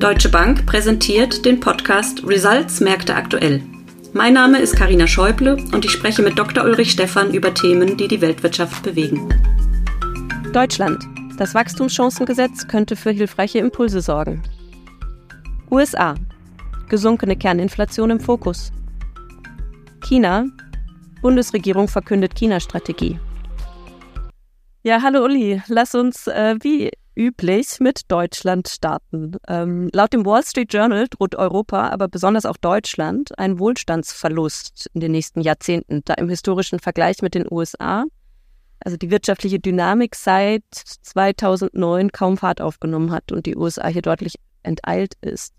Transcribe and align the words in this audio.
Deutsche 0.00 0.30
Bank 0.30 0.64
präsentiert 0.64 1.44
den 1.44 1.60
Podcast 1.60 2.26
Results 2.26 2.80
Märkte 2.80 3.14
aktuell. 3.14 3.62
Mein 4.14 4.32
Name 4.32 4.58
ist 4.58 4.74
Karina 4.74 5.06
Schäuble 5.06 5.58
und 5.74 5.84
ich 5.84 5.90
spreche 5.90 6.22
mit 6.22 6.38
Dr. 6.38 6.64
Ulrich 6.64 6.92
Stephan 6.92 7.34
über 7.34 7.52
Themen, 7.52 7.98
die 7.98 8.08
die 8.08 8.22
Weltwirtschaft 8.22 8.82
bewegen. 8.82 9.28
Deutschland. 10.54 11.04
Das 11.36 11.54
Wachstumschancengesetz 11.54 12.66
könnte 12.66 12.96
für 12.96 13.10
hilfreiche 13.10 13.58
Impulse 13.58 14.00
sorgen. 14.00 14.42
USA. 15.70 16.14
Gesunkene 16.88 17.36
Kerninflation 17.36 18.08
im 18.08 18.20
Fokus. 18.20 18.72
China. 20.00 20.46
Bundesregierung 21.20 21.88
verkündet 21.88 22.34
China-Strategie. 22.34 23.20
Ja, 24.82 25.02
hallo 25.02 25.24
Uli, 25.24 25.60
lass 25.68 25.94
uns 25.94 26.26
äh, 26.26 26.56
wie 26.62 26.90
üblich 27.20 27.80
mit 27.80 28.10
Deutschland 28.10 28.66
starten. 28.66 29.36
Ähm, 29.46 29.90
laut 29.92 30.14
dem 30.14 30.24
Wall 30.24 30.42
Street 30.42 30.72
Journal 30.72 31.06
droht 31.06 31.34
Europa, 31.34 31.90
aber 31.90 32.08
besonders 32.08 32.46
auch 32.46 32.56
Deutschland, 32.56 33.38
ein 33.38 33.58
Wohlstandsverlust 33.58 34.88
in 34.94 35.00
den 35.00 35.12
nächsten 35.12 35.42
Jahrzehnten, 35.42 36.00
da 36.06 36.14
im 36.14 36.30
historischen 36.30 36.78
Vergleich 36.78 37.20
mit 37.20 37.34
den 37.34 37.46
USA, 37.50 38.04
also 38.80 38.96
die 38.96 39.10
wirtschaftliche 39.10 39.60
Dynamik 39.60 40.14
seit 40.14 40.64
2009 40.72 42.10
kaum 42.10 42.38
Fahrt 42.38 42.62
aufgenommen 42.62 43.12
hat 43.12 43.32
und 43.32 43.44
die 43.44 43.54
USA 43.54 43.88
hier 43.88 44.00
deutlich 44.00 44.36
enteilt 44.62 45.12
ist. 45.20 45.52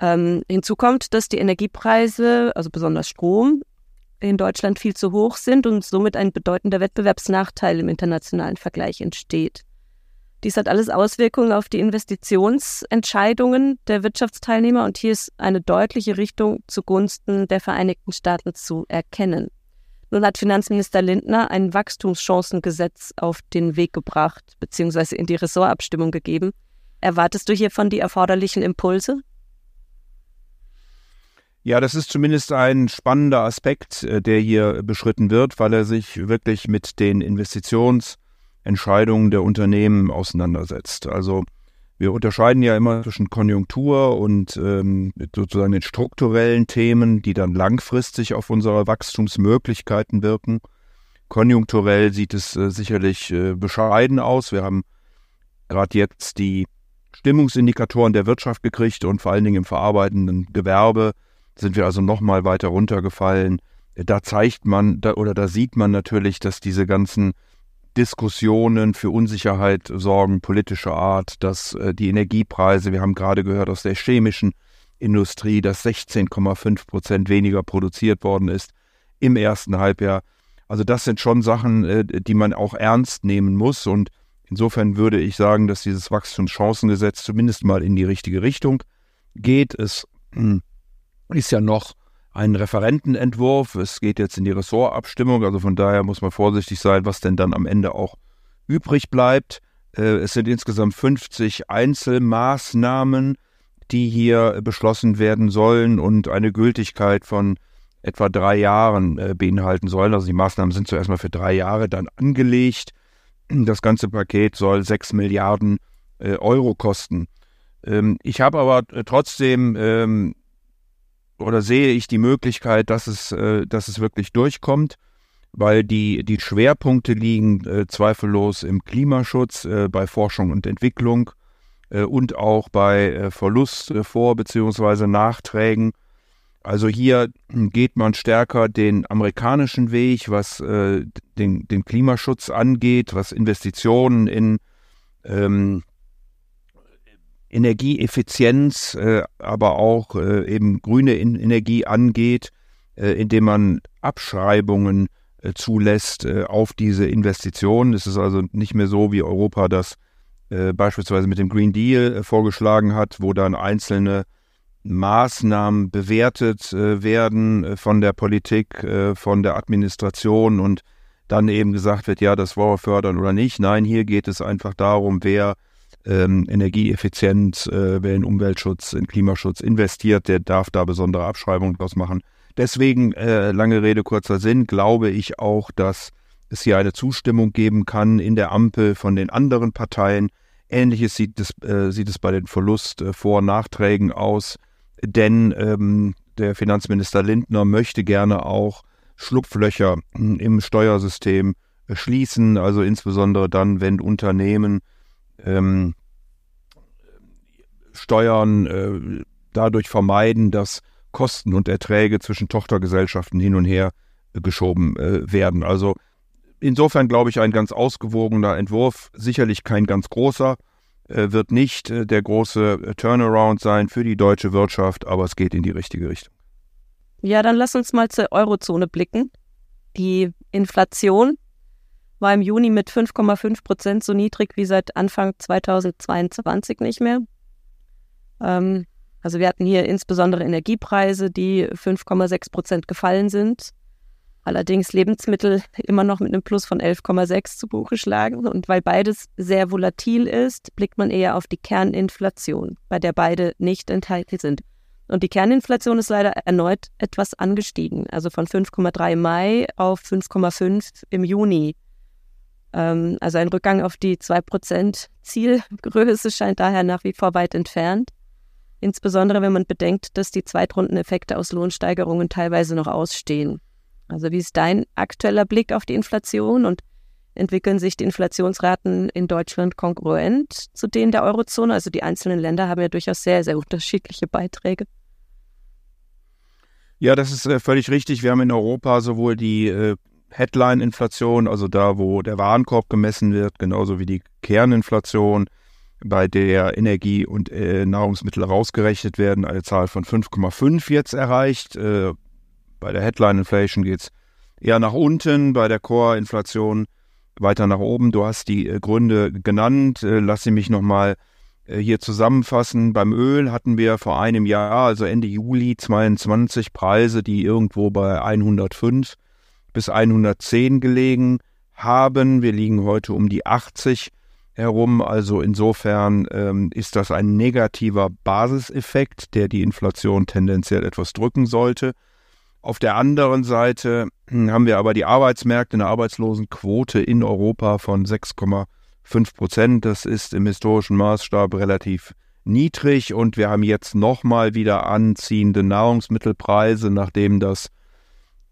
Ähm, 0.00 0.42
hinzu 0.50 0.74
kommt, 0.74 1.14
dass 1.14 1.28
die 1.28 1.38
Energiepreise, 1.38 2.50
also 2.56 2.68
besonders 2.70 3.08
Strom, 3.08 3.62
in 4.18 4.36
Deutschland 4.36 4.80
viel 4.80 4.94
zu 4.94 5.12
hoch 5.12 5.36
sind 5.36 5.68
und 5.68 5.84
somit 5.84 6.16
ein 6.16 6.32
bedeutender 6.32 6.80
Wettbewerbsnachteil 6.80 7.78
im 7.78 7.88
internationalen 7.88 8.56
Vergleich 8.56 9.00
entsteht. 9.00 9.62
Dies 10.44 10.56
hat 10.56 10.68
alles 10.68 10.88
Auswirkungen 10.88 11.50
auf 11.50 11.68
die 11.68 11.80
Investitionsentscheidungen 11.80 13.80
der 13.88 14.04
Wirtschaftsteilnehmer 14.04 14.84
und 14.84 14.96
hier 14.96 15.12
ist 15.12 15.32
eine 15.36 15.60
deutliche 15.60 16.16
Richtung 16.16 16.62
zugunsten 16.68 17.48
der 17.48 17.60
Vereinigten 17.60 18.12
Staaten 18.12 18.54
zu 18.54 18.84
erkennen. 18.88 19.48
Nun 20.10 20.24
hat 20.24 20.38
Finanzminister 20.38 21.02
Lindner 21.02 21.50
ein 21.50 21.74
Wachstumschancengesetz 21.74 23.12
auf 23.16 23.40
den 23.52 23.76
Weg 23.76 23.92
gebracht 23.92 24.56
bzw. 24.60 25.16
in 25.16 25.26
die 25.26 25.34
Ressortabstimmung 25.34 26.12
gegeben. 26.12 26.52
Erwartest 27.00 27.48
du 27.48 27.52
hiervon 27.52 27.90
die 27.90 27.98
erforderlichen 27.98 28.62
Impulse? 28.62 29.20
Ja, 31.62 31.80
das 31.80 31.94
ist 31.94 32.10
zumindest 32.10 32.52
ein 32.52 32.88
spannender 32.88 33.40
Aspekt, 33.40 34.04
äh, 34.04 34.22
der 34.22 34.40
hier 34.40 34.82
beschritten 34.82 35.30
wird, 35.30 35.58
weil 35.58 35.74
er 35.74 35.84
sich 35.84 36.28
wirklich 36.28 36.68
mit 36.68 36.98
den 36.98 37.20
Investitionsentscheidungen 38.68 39.30
der 39.30 39.42
Unternehmen 39.42 40.10
auseinandersetzt. 40.10 41.06
Also 41.06 41.44
wir 41.98 42.12
unterscheiden 42.12 42.62
ja 42.62 42.76
immer 42.76 43.02
zwischen 43.02 43.28
Konjunktur 43.28 44.18
und 44.18 44.56
ähm, 44.56 45.12
sozusagen 45.34 45.72
den 45.72 45.82
strukturellen 45.82 46.66
Themen, 46.66 47.22
die 47.22 47.34
dann 47.34 47.54
langfristig 47.54 48.34
auf 48.34 48.50
unsere 48.50 48.86
Wachstumsmöglichkeiten 48.86 50.22
wirken. 50.22 50.60
Konjunkturell 51.28 52.12
sieht 52.12 52.34
es 52.34 52.54
äh, 52.56 52.70
sicherlich 52.70 53.32
äh, 53.32 53.54
bescheiden 53.54 54.20
aus. 54.20 54.52
Wir 54.52 54.62
haben 54.62 54.82
gerade 55.68 55.98
jetzt 55.98 56.38
die 56.38 56.66
Stimmungsindikatoren 57.16 58.12
der 58.12 58.26
Wirtschaft 58.26 58.62
gekriegt 58.62 59.04
und 59.04 59.20
vor 59.20 59.32
allen 59.32 59.44
Dingen 59.44 59.56
im 59.56 59.64
verarbeitenden 59.64 60.46
Gewerbe 60.52 61.12
sind 61.56 61.74
wir 61.74 61.84
also 61.84 62.00
nochmal 62.00 62.44
weiter 62.44 62.68
runtergefallen. 62.68 63.60
Da 63.96 64.22
zeigt 64.22 64.64
man 64.64 65.00
da, 65.00 65.14
oder 65.14 65.34
da 65.34 65.48
sieht 65.48 65.74
man 65.74 65.90
natürlich, 65.90 66.38
dass 66.38 66.60
diese 66.60 66.86
ganzen 66.86 67.32
Diskussionen 67.96 68.94
für 68.94 69.10
Unsicherheit 69.10 69.90
sorgen, 69.92 70.40
politischer 70.40 70.94
Art, 70.94 71.42
dass 71.42 71.74
äh, 71.74 71.94
die 71.94 72.08
Energiepreise, 72.08 72.92
wir 72.92 73.00
haben 73.00 73.14
gerade 73.14 73.44
gehört 73.44 73.68
aus 73.68 73.82
der 73.82 73.94
chemischen 73.94 74.52
Industrie, 74.98 75.60
dass 75.60 75.84
16,5 75.84 76.86
Prozent 76.86 77.28
weniger 77.28 77.62
produziert 77.62 78.24
worden 78.24 78.48
ist 78.48 78.70
im 79.20 79.36
ersten 79.36 79.78
Halbjahr. 79.78 80.22
Also 80.68 80.84
das 80.84 81.04
sind 81.04 81.18
schon 81.18 81.42
Sachen, 81.42 81.84
äh, 81.84 82.04
die 82.04 82.34
man 82.34 82.52
auch 82.52 82.74
ernst 82.74 83.24
nehmen 83.24 83.56
muss. 83.56 83.86
Und 83.86 84.10
insofern 84.48 84.96
würde 84.96 85.18
ich 85.20 85.36
sagen, 85.36 85.66
dass 85.66 85.82
dieses 85.82 86.10
Wachstumschancengesetz 86.10 87.22
zumindest 87.22 87.64
mal 87.64 87.82
in 87.82 87.96
die 87.96 88.04
richtige 88.04 88.42
Richtung 88.42 88.82
geht. 89.34 89.74
Es 89.74 90.06
hm, 90.32 90.62
ist 91.28 91.50
ja 91.50 91.60
noch 91.60 91.94
ein 92.38 92.54
Referentenentwurf. 92.54 93.74
Es 93.74 94.00
geht 94.00 94.20
jetzt 94.20 94.38
in 94.38 94.44
die 94.44 94.52
Ressortabstimmung, 94.52 95.44
also 95.44 95.58
von 95.58 95.74
daher 95.74 96.04
muss 96.04 96.22
man 96.22 96.30
vorsichtig 96.30 96.78
sein, 96.78 97.04
was 97.04 97.20
denn 97.20 97.34
dann 97.34 97.52
am 97.52 97.66
Ende 97.66 97.94
auch 97.94 98.14
übrig 98.68 99.10
bleibt. 99.10 99.60
Äh, 99.96 100.18
es 100.18 100.34
sind 100.34 100.46
insgesamt 100.46 100.94
50 100.94 101.68
Einzelmaßnahmen, 101.68 103.36
die 103.90 104.08
hier 104.08 104.60
beschlossen 104.62 105.18
werden 105.18 105.50
sollen 105.50 105.98
und 105.98 106.28
eine 106.28 106.52
Gültigkeit 106.52 107.24
von 107.24 107.58
etwa 108.02 108.28
drei 108.28 108.54
Jahren 108.56 109.18
äh, 109.18 109.34
beinhalten 109.36 109.88
sollen. 109.88 110.14
Also 110.14 110.26
die 110.26 110.32
Maßnahmen 110.32 110.70
sind 110.70 110.86
zuerst 110.86 111.08
mal 111.08 111.18
für 111.18 111.30
drei 111.30 111.52
Jahre 111.54 111.88
dann 111.88 112.06
angelegt. 112.16 112.92
Das 113.48 113.82
ganze 113.82 114.08
Paket 114.08 114.54
soll 114.54 114.84
sechs 114.84 115.12
Milliarden 115.12 115.78
äh, 116.18 116.36
Euro 116.36 116.76
kosten. 116.76 117.26
Ähm, 117.84 118.16
ich 118.22 118.40
habe 118.40 118.58
aber 118.60 118.84
trotzdem 119.04 119.74
ähm, 119.76 120.34
oder 121.38 121.62
sehe 121.62 121.92
ich 121.92 122.06
die 122.06 122.18
Möglichkeit, 122.18 122.90
dass 122.90 123.06
es, 123.06 123.32
äh, 123.32 123.66
dass 123.66 123.88
es 123.88 124.00
wirklich 124.00 124.32
durchkommt, 124.32 124.96
weil 125.52 125.84
die, 125.84 126.24
die 126.24 126.40
Schwerpunkte 126.40 127.12
liegen 127.12 127.64
äh, 127.66 127.86
zweifellos 127.86 128.62
im 128.62 128.84
Klimaschutz, 128.84 129.64
äh, 129.64 129.88
bei 129.88 130.06
Forschung 130.06 130.50
und 130.50 130.66
Entwicklung 130.66 131.30
äh, 131.90 132.02
und 132.02 132.36
auch 132.36 132.68
bei 132.68 133.12
äh, 133.12 133.30
Verlust 133.30 133.92
vor 134.02 134.36
bzw. 134.36 135.06
Nachträgen. 135.06 135.92
Also 136.62 136.88
hier 136.88 137.28
geht 137.50 137.96
man 137.96 138.14
stärker 138.14 138.68
den 138.68 139.10
amerikanischen 139.10 139.90
Weg, 139.90 140.28
was 140.28 140.60
äh, 140.60 141.04
den, 141.38 141.66
den 141.68 141.84
Klimaschutz 141.84 142.50
angeht, 142.50 143.14
was 143.14 143.32
Investitionen 143.32 144.26
in 144.26 144.58
ähm, 145.24 145.82
Energieeffizienz, 147.50 148.94
äh, 148.94 149.22
aber 149.38 149.78
auch 149.78 150.14
äh, 150.14 150.46
eben 150.52 150.80
grüne 150.80 151.14
in 151.14 151.34
Energie 151.34 151.86
angeht, 151.86 152.50
äh, 152.96 153.12
indem 153.12 153.44
man 153.44 153.80
Abschreibungen 154.00 155.08
äh, 155.42 155.52
zulässt 155.54 156.24
äh, 156.24 156.44
auf 156.44 156.72
diese 156.72 157.06
Investitionen. 157.06 157.94
Es 157.94 158.06
ist 158.06 158.18
also 158.18 158.42
nicht 158.52 158.74
mehr 158.74 158.88
so, 158.88 159.12
wie 159.12 159.22
Europa 159.22 159.68
das 159.68 159.94
äh, 160.50 160.72
beispielsweise 160.72 161.28
mit 161.28 161.38
dem 161.38 161.48
Green 161.48 161.72
Deal 161.72 162.24
vorgeschlagen 162.24 162.94
hat, 162.94 163.16
wo 163.20 163.32
dann 163.32 163.54
einzelne 163.54 164.24
Maßnahmen 164.82 165.90
bewertet 165.90 166.72
werden 166.72 167.76
von 167.76 168.00
der 168.00 168.12
Politik, 168.14 168.86
von 169.14 169.42
der 169.42 169.56
Administration 169.56 170.60
und 170.60 170.80
dann 171.26 171.48
eben 171.48 171.72
gesagt 171.72 172.06
wird, 172.06 172.22
ja, 172.22 172.36
das 172.36 172.56
wollen 172.56 172.74
wir 172.74 172.78
fördern 172.78 173.18
oder 173.18 173.34
nicht. 173.34 173.60
Nein, 173.60 173.84
hier 173.84 174.04
geht 174.04 174.28
es 174.28 174.40
einfach 174.40 174.72
darum, 174.72 175.18
wer 175.22 175.56
ähm, 176.06 176.46
Energieeffizienz, 176.48 177.66
äh, 177.66 178.02
wer 178.02 178.14
in 178.14 178.24
Umweltschutz, 178.24 178.92
in 178.92 179.06
Klimaschutz 179.06 179.60
investiert, 179.60 180.28
der 180.28 180.40
darf 180.40 180.70
da 180.70 180.84
besondere 180.84 181.24
Abschreibungen 181.24 181.76
draus 181.76 181.96
machen. 181.96 182.22
Deswegen, 182.56 183.12
äh, 183.12 183.52
lange 183.52 183.82
Rede, 183.82 184.02
kurzer 184.02 184.40
Sinn, 184.40 184.66
glaube 184.66 185.10
ich 185.10 185.38
auch, 185.38 185.70
dass 185.70 186.10
es 186.50 186.62
hier 186.62 186.78
eine 186.78 186.92
Zustimmung 186.92 187.52
geben 187.52 187.84
kann 187.84 188.18
in 188.18 188.36
der 188.36 188.52
Ampel 188.52 188.94
von 188.94 189.16
den 189.16 189.30
anderen 189.30 189.72
Parteien. 189.72 190.28
Ähnliches 190.68 191.14
sieht 191.14 191.38
es, 191.40 191.50
äh, 191.62 191.92
sieht 191.92 192.08
es 192.08 192.18
bei 192.18 192.32
den 192.32 192.46
Verlust 192.46 193.02
äh, 193.02 193.12
und 193.22 193.44
Nachträgen 193.44 194.12
aus, 194.12 194.56
denn 195.02 195.54
ähm, 195.56 196.14
der 196.36 196.54
Finanzminister 196.54 197.22
Lindner 197.22 197.64
möchte 197.64 198.04
gerne 198.04 198.44
auch 198.44 198.82
Schlupflöcher 199.16 199.98
im 200.14 200.60
Steuersystem 200.60 201.54
äh, 201.86 201.96
schließen, 201.96 202.56
also 202.58 202.82
insbesondere 202.82 203.48
dann, 203.48 203.80
wenn 203.80 204.00
Unternehmen 204.00 204.80
ähm, 205.44 205.94
Steuern 207.92 208.66
äh, 208.66 209.24
dadurch 209.52 209.88
vermeiden, 209.88 210.50
dass 210.50 210.80
Kosten 211.12 211.54
und 211.54 211.68
Erträge 211.68 212.18
zwischen 212.18 212.48
Tochtergesellschaften 212.48 213.40
hin 213.40 213.54
und 213.54 213.64
her 213.64 213.92
äh, 214.34 214.40
geschoben 214.40 214.96
äh, 214.96 215.30
werden. 215.30 215.62
Also 215.62 215.94
insofern 216.60 217.08
glaube 217.08 217.30
ich 217.30 217.40
ein 217.40 217.50
ganz 217.50 217.72
ausgewogener 217.72 218.56
Entwurf, 218.56 219.10
sicherlich 219.14 219.64
kein 219.64 219.86
ganz 219.86 220.08
großer, 220.08 220.56
äh, 221.08 221.32
wird 221.32 221.50
nicht 221.50 221.90
äh, 221.90 222.06
der 222.06 222.22
große 222.22 222.94
Turnaround 222.96 223.60
sein 223.60 223.88
für 223.88 224.04
die 224.04 224.16
deutsche 224.16 224.52
Wirtschaft, 224.52 225.06
aber 225.06 225.24
es 225.24 225.36
geht 225.36 225.54
in 225.54 225.62
die 225.62 225.70
richtige 225.70 226.08
Richtung. 226.08 226.34
Ja, 227.22 227.42
dann 227.42 227.56
lass 227.56 227.74
uns 227.74 227.92
mal 227.92 228.08
zur 228.08 228.30
Eurozone 228.30 228.86
blicken. 228.86 229.32
Die 229.96 230.30
Inflation 230.52 231.36
war 232.20 232.34
im 232.34 232.42
Juni 232.42 232.70
mit 232.70 232.90
5,5 232.90 233.62
Prozent 233.62 234.04
so 234.04 234.12
niedrig 234.12 234.56
wie 234.56 234.64
seit 234.64 234.96
Anfang 234.96 235.34
2022 235.38 236.80
nicht 236.80 237.00
mehr. 237.00 237.20
Ähm, 238.40 238.86
also 239.22 239.38
wir 239.38 239.48
hatten 239.48 239.66
hier 239.66 239.84
insbesondere 239.84 240.44
Energiepreise, 240.44 241.30
die 241.30 241.66
5,6 241.66 242.50
Prozent 242.50 242.88
gefallen 242.88 243.28
sind. 243.28 243.70
allerdings 244.44 244.94
Lebensmittel 244.94 245.62
immer 245.76 246.04
noch 246.04 246.20
mit 246.20 246.32
einem 246.32 246.42
Plus 246.42 246.64
von 246.64 246.80
11,6 246.80 247.58
zu 247.58 247.66
Buche 247.66 247.98
schlagen. 247.98 248.46
Und 248.46 248.68
weil 248.68 248.80
beides 248.80 249.26
sehr 249.36 249.70
volatil 249.70 250.26
ist, 250.26 250.74
blickt 250.74 250.96
man 250.96 251.10
eher 251.10 251.36
auf 251.36 251.46
die 251.46 251.58
Kerninflation, 251.58 252.76
bei 252.88 252.98
der 252.98 253.12
beide 253.12 253.52
nicht 253.58 253.90
enthalten 253.90 254.38
sind. 254.38 254.62
Und 255.08 255.22
die 255.22 255.28
Kerninflation 255.28 255.98
ist 255.98 256.10
leider 256.10 256.30
erneut 256.30 256.88
etwas 256.98 257.34
angestiegen, 257.34 258.06
also 258.10 258.30
von 258.30 258.46
5,3 258.46 259.12
im 259.12 259.22
Mai 259.22 259.66
auf 259.76 260.00
5,5 260.00 261.04
im 261.10 261.24
Juni. 261.24 261.76
Ähm, 262.72 263.16
also 263.20 263.38
ein 263.38 263.48
Rückgang 263.48 263.82
auf 263.82 263.96
die 263.96 264.16
2% 264.16 265.08
Zielgröße 265.22 266.30
scheint 266.30 266.60
daher 266.60 266.82
nach 266.82 267.04
wie 267.04 267.12
vor 267.12 267.34
weit 267.34 267.54
entfernt. 267.54 268.10
Insbesondere 268.80 269.42
wenn 269.42 269.52
man 269.52 269.64
bedenkt, 269.66 270.16
dass 270.16 270.30
die 270.30 270.44
Zweitrundeneffekte 270.44 271.36
aus 271.36 271.52
Lohnsteigerungen 271.52 272.28
teilweise 272.28 272.74
noch 272.74 272.86
ausstehen. 272.86 273.60
Also 274.06 274.30
wie 274.30 274.38
ist 274.38 274.56
dein 274.56 274.84
aktueller 274.94 275.44
Blick 275.44 275.72
auf 275.72 275.84
die 275.84 275.94
Inflation 275.94 276.64
und 276.64 276.82
entwickeln 277.34 277.78
sich 277.78 277.96
die 277.96 278.04
Inflationsraten 278.04 279.08
in 279.10 279.26
Deutschland 279.28 279.76
kongruent 279.76 280.66
zu 280.72 280.86
denen 280.86 281.12
der 281.12 281.24
Eurozone? 281.24 281.74
Also 281.74 281.90
die 281.90 282.02
einzelnen 282.02 282.38
Länder 282.38 282.68
haben 282.68 282.80
ja 282.80 282.88
durchaus 282.88 283.22
sehr, 283.22 283.44
sehr 283.44 283.58
unterschiedliche 283.58 284.26
Beiträge. 284.26 284.84
Ja, 287.00 287.14
das 287.14 287.30
ist 287.30 287.46
äh, 287.46 287.60
völlig 287.60 287.90
richtig. 287.90 288.22
Wir 288.22 288.32
haben 288.32 288.40
in 288.40 288.50
Europa 288.50 289.00
sowohl 289.00 289.36
die 289.36 289.68
äh, 289.68 289.96
Headline-Inflation, 290.30 291.48
also 291.48 291.68
da, 291.68 291.98
wo 291.98 292.22
der 292.22 292.38
Warenkorb 292.38 292.88
gemessen 292.88 293.32
wird, 293.32 293.58
genauso 293.58 293.98
wie 293.98 294.06
die 294.06 294.22
Kerninflation, 294.42 295.46
bei 296.04 296.28
der 296.28 296.78
Energie 296.78 297.26
und 297.26 297.50
äh, 297.50 297.84
Nahrungsmittel 297.84 298.44
rausgerechnet 298.44 299.18
werden, 299.18 299.44
eine 299.44 299.62
Zahl 299.62 299.88
von 299.88 300.04
5,5 300.04 300.92
jetzt 300.92 301.12
erreicht. 301.12 301.76
Äh, 301.76 302.12
bei 302.78 302.92
der 302.92 303.02
Headline 303.02 303.38
Inflation 303.38 303.84
geht 303.84 304.00
es 304.00 304.12
eher 304.60 304.78
nach 304.78 304.92
unten, 304.92 305.52
bei 305.52 305.66
der 305.66 305.80
Core-Inflation 305.80 306.86
weiter 307.40 307.66
nach 307.66 307.78
oben. 307.78 308.12
Du 308.12 308.24
hast 308.24 308.48
die 308.48 308.68
äh, 308.68 308.80
Gründe 308.80 309.32
genannt. 309.32 310.02
Äh, 310.02 310.20
lass 310.20 310.42
sie 310.42 310.50
mich 310.50 310.70
nochmal 310.70 311.16
äh, 311.66 311.78
hier 311.78 311.98
zusammenfassen. 311.98 312.92
Beim 312.92 313.12
Öl 313.12 313.50
hatten 313.50 313.78
wir 313.78 313.98
vor 313.98 314.20
einem 314.20 314.46
Jahr, 314.46 314.86
also 314.86 315.04
Ende 315.04 315.26
Juli 315.26 315.76
22, 315.76 316.72
Preise, 316.72 317.22
die 317.22 317.42
irgendwo 317.42 317.90
bei 317.90 318.22
105 318.22 319.14
bis 319.78 319.88
110 319.88 320.80
gelegen 320.80 321.38
haben. 321.72 322.42
Wir 322.42 322.50
liegen 322.50 322.82
heute 322.82 323.12
um 323.12 323.28
die 323.28 323.46
80 323.46 324.08
herum. 324.54 325.00
Also 325.00 325.40
insofern 325.40 326.26
ähm, 326.32 326.70
ist 326.74 326.96
das 326.96 327.12
ein 327.12 327.36
negativer 327.36 328.08
Basiseffekt, 328.24 329.36
der 329.36 329.46
die 329.46 329.62
Inflation 329.62 330.26
tendenziell 330.26 330.84
etwas 330.84 331.12
drücken 331.12 331.46
sollte. 331.46 331.92
Auf 332.60 332.80
der 332.80 332.96
anderen 332.96 333.44
Seite 333.44 334.08
hm, 334.26 334.50
haben 334.50 334.66
wir 334.66 334.78
aber 334.78 334.94
die 334.94 335.04
Arbeitsmärkte, 335.04 335.76
eine 335.76 335.86
Arbeitslosenquote 335.86 337.00
in 337.00 337.22
Europa 337.22 337.78
von 337.78 338.04
6,5 338.04 339.36
Prozent. 339.36 339.84
Das 339.84 340.06
ist 340.06 340.34
im 340.34 340.44
historischen 340.44 340.96
Maßstab 340.96 341.54
relativ 341.54 342.14
niedrig 342.42 343.14
und 343.14 343.36
wir 343.36 343.48
haben 343.48 343.62
jetzt 343.62 343.94
nochmal 343.94 344.54
wieder 344.54 344.86
anziehende 344.86 345.62
Nahrungsmittelpreise, 345.62 346.90
nachdem 346.90 347.38
das 347.38 347.68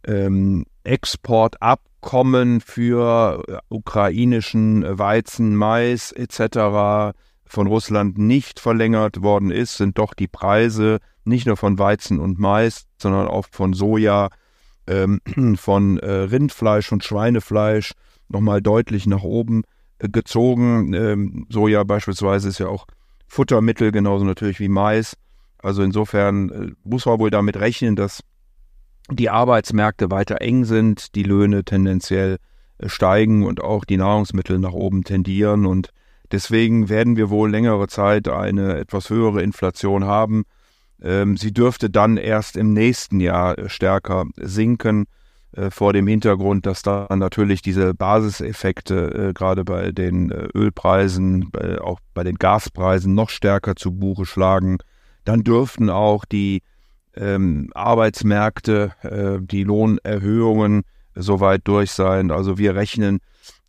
ähm, 0.07 0.67
Exportabkommen 0.87 2.61
für 2.61 3.43
äh, 3.49 3.59
ukrainischen 3.69 4.85
Weizen, 4.99 5.57
Mais 5.57 6.13
etc. 6.13 7.17
von 7.45 7.67
Russland 7.67 8.19
nicht 8.19 8.61
verlängert 8.61 9.23
worden 9.23 9.51
ist, 9.51 9.77
sind 9.77 9.99
doch 9.99 10.15
die 10.15 10.29
Preise 10.29 10.99
nicht 11.25 11.47
nur 11.47 11.57
von 11.57 11.79
Weizen 11.79 12.21
und 12.21 12.39
Mais, 12.39 12.87
sondern 12.99 13.27
auch 13.27 13.47
von 13.51 13.73
Soja, 13.73 14.31
ähm, 14.87 15.21
von 15.57 15.99
äh, 15.99 16.11
Rindfleisch 16.11 16.93
und 16.93 17.05
Schweinefleisch 17.05 17.93
nochmal 18.29 18.63
deutlich 18.63 19.07
nach 19.07 19.23
oben 19.23 19.65
äh, 19.99 20.09
gezogen. 20.09 20.93
Ähm, 20.95 21.47
Soja 21.51 21.85
beispielsweise 21.85 22.49
ist 22.49 22.59
ja 22.59 22.69
auch 22.69 22.87
Futtermittel, 23.27 23.93
genauso 23.93 24.25
natürlich 24.25 24.61
wie 24.61 24.69
Mais. 24.69 25.17
Also 25.59 25.83
insofern 25.83 26.51
äh, 26.51 26.73
muss 26.85 27.07
man 27.07 27.19
wohl 27.19 27.31
damit 27.31 27.57
rechnen, 27.57 27.97
dass 27.97 28.23
die 29.11 29.31
Arbeitsmärkte 29.31 30.11
weiter 30.11 30.41
eng 30.41 30.65
sind, 30.65 31.15
die 31.15 31.23
Löhne 31.23 31.65
tendenziell 31.65 32.39
äh, 32.79 32.89
steigen 32.89 33.45
und 33.45 33.63
auch 33.63 33.85
die 33.85 33.97
Nahrungsmittel 33.97 34.59
nach 34.59 34.73
oben 34.73 35.05
tendieren. 35.05 35.67
Und 35.67 35.91
deswegen 36.33 36.89
werden 36.89 37.17
wir 37.17 37.31
wohl 37.31 37.51
längere 37.51 37.89
Zeit 37.89 38.29
eine 38.29 38.77
etwas 38.77 39.11
höhere 39.11 39.43
Inflation 39.43 40.05
haben. 40.05 40.45
Ähm, 41.01 41.37
sie 41.37 41.53
dürfte 41.53 41.91
dann 41.91 42.17
erst 42.17 42.57
im 42.57 42.73
nächsten 42.73 43.21
Jahr 43.21 43.59
äh, 43.59 43.69
stärker 43.69 44.25
sinken, 44.37 45.07
äh, 45.53 45.71
vor 45.71 45.93
dem 45.93 46.07
Hintergrund, 46.07 46.67
dass 46.67 46.83
dann 46.83 47.19
natürlich 47.19 47.63
diese 47.63 47.95
Basiseffekte 47.95 49.33
gerade 49.35 49.65
bei 49.65 49.93
den 49.93 50.33
Ölpreisen, 50.33 51.51
auch 51.81 52.01
bei 52.13 52.25
den 52.25 52.37
Gaspreisen 52.37 53.15
noch 53.15 53.31
stärker 53.31 53.77
zu 53.77 53.93
Buche 53.93 54.27
schlagen. 54.27 54.79
Dann 55.25 55.45
dürften 55.45 55.91
auch 55.91 56.25
die 56.25 56.63
ähm, 57.17 57.71
Arbeitsmärkte, 57.75 58.93
äh, 59.03 59.45
die 59.45 59.65
Lohnerhöhungen 59.65 60.83
soweit 61.15 61.63
durch 61.65 61.91
sein. 61.91 62.31
Also 62.31 62.59
wir 62.59 62.75
rechnen 62.75 63.21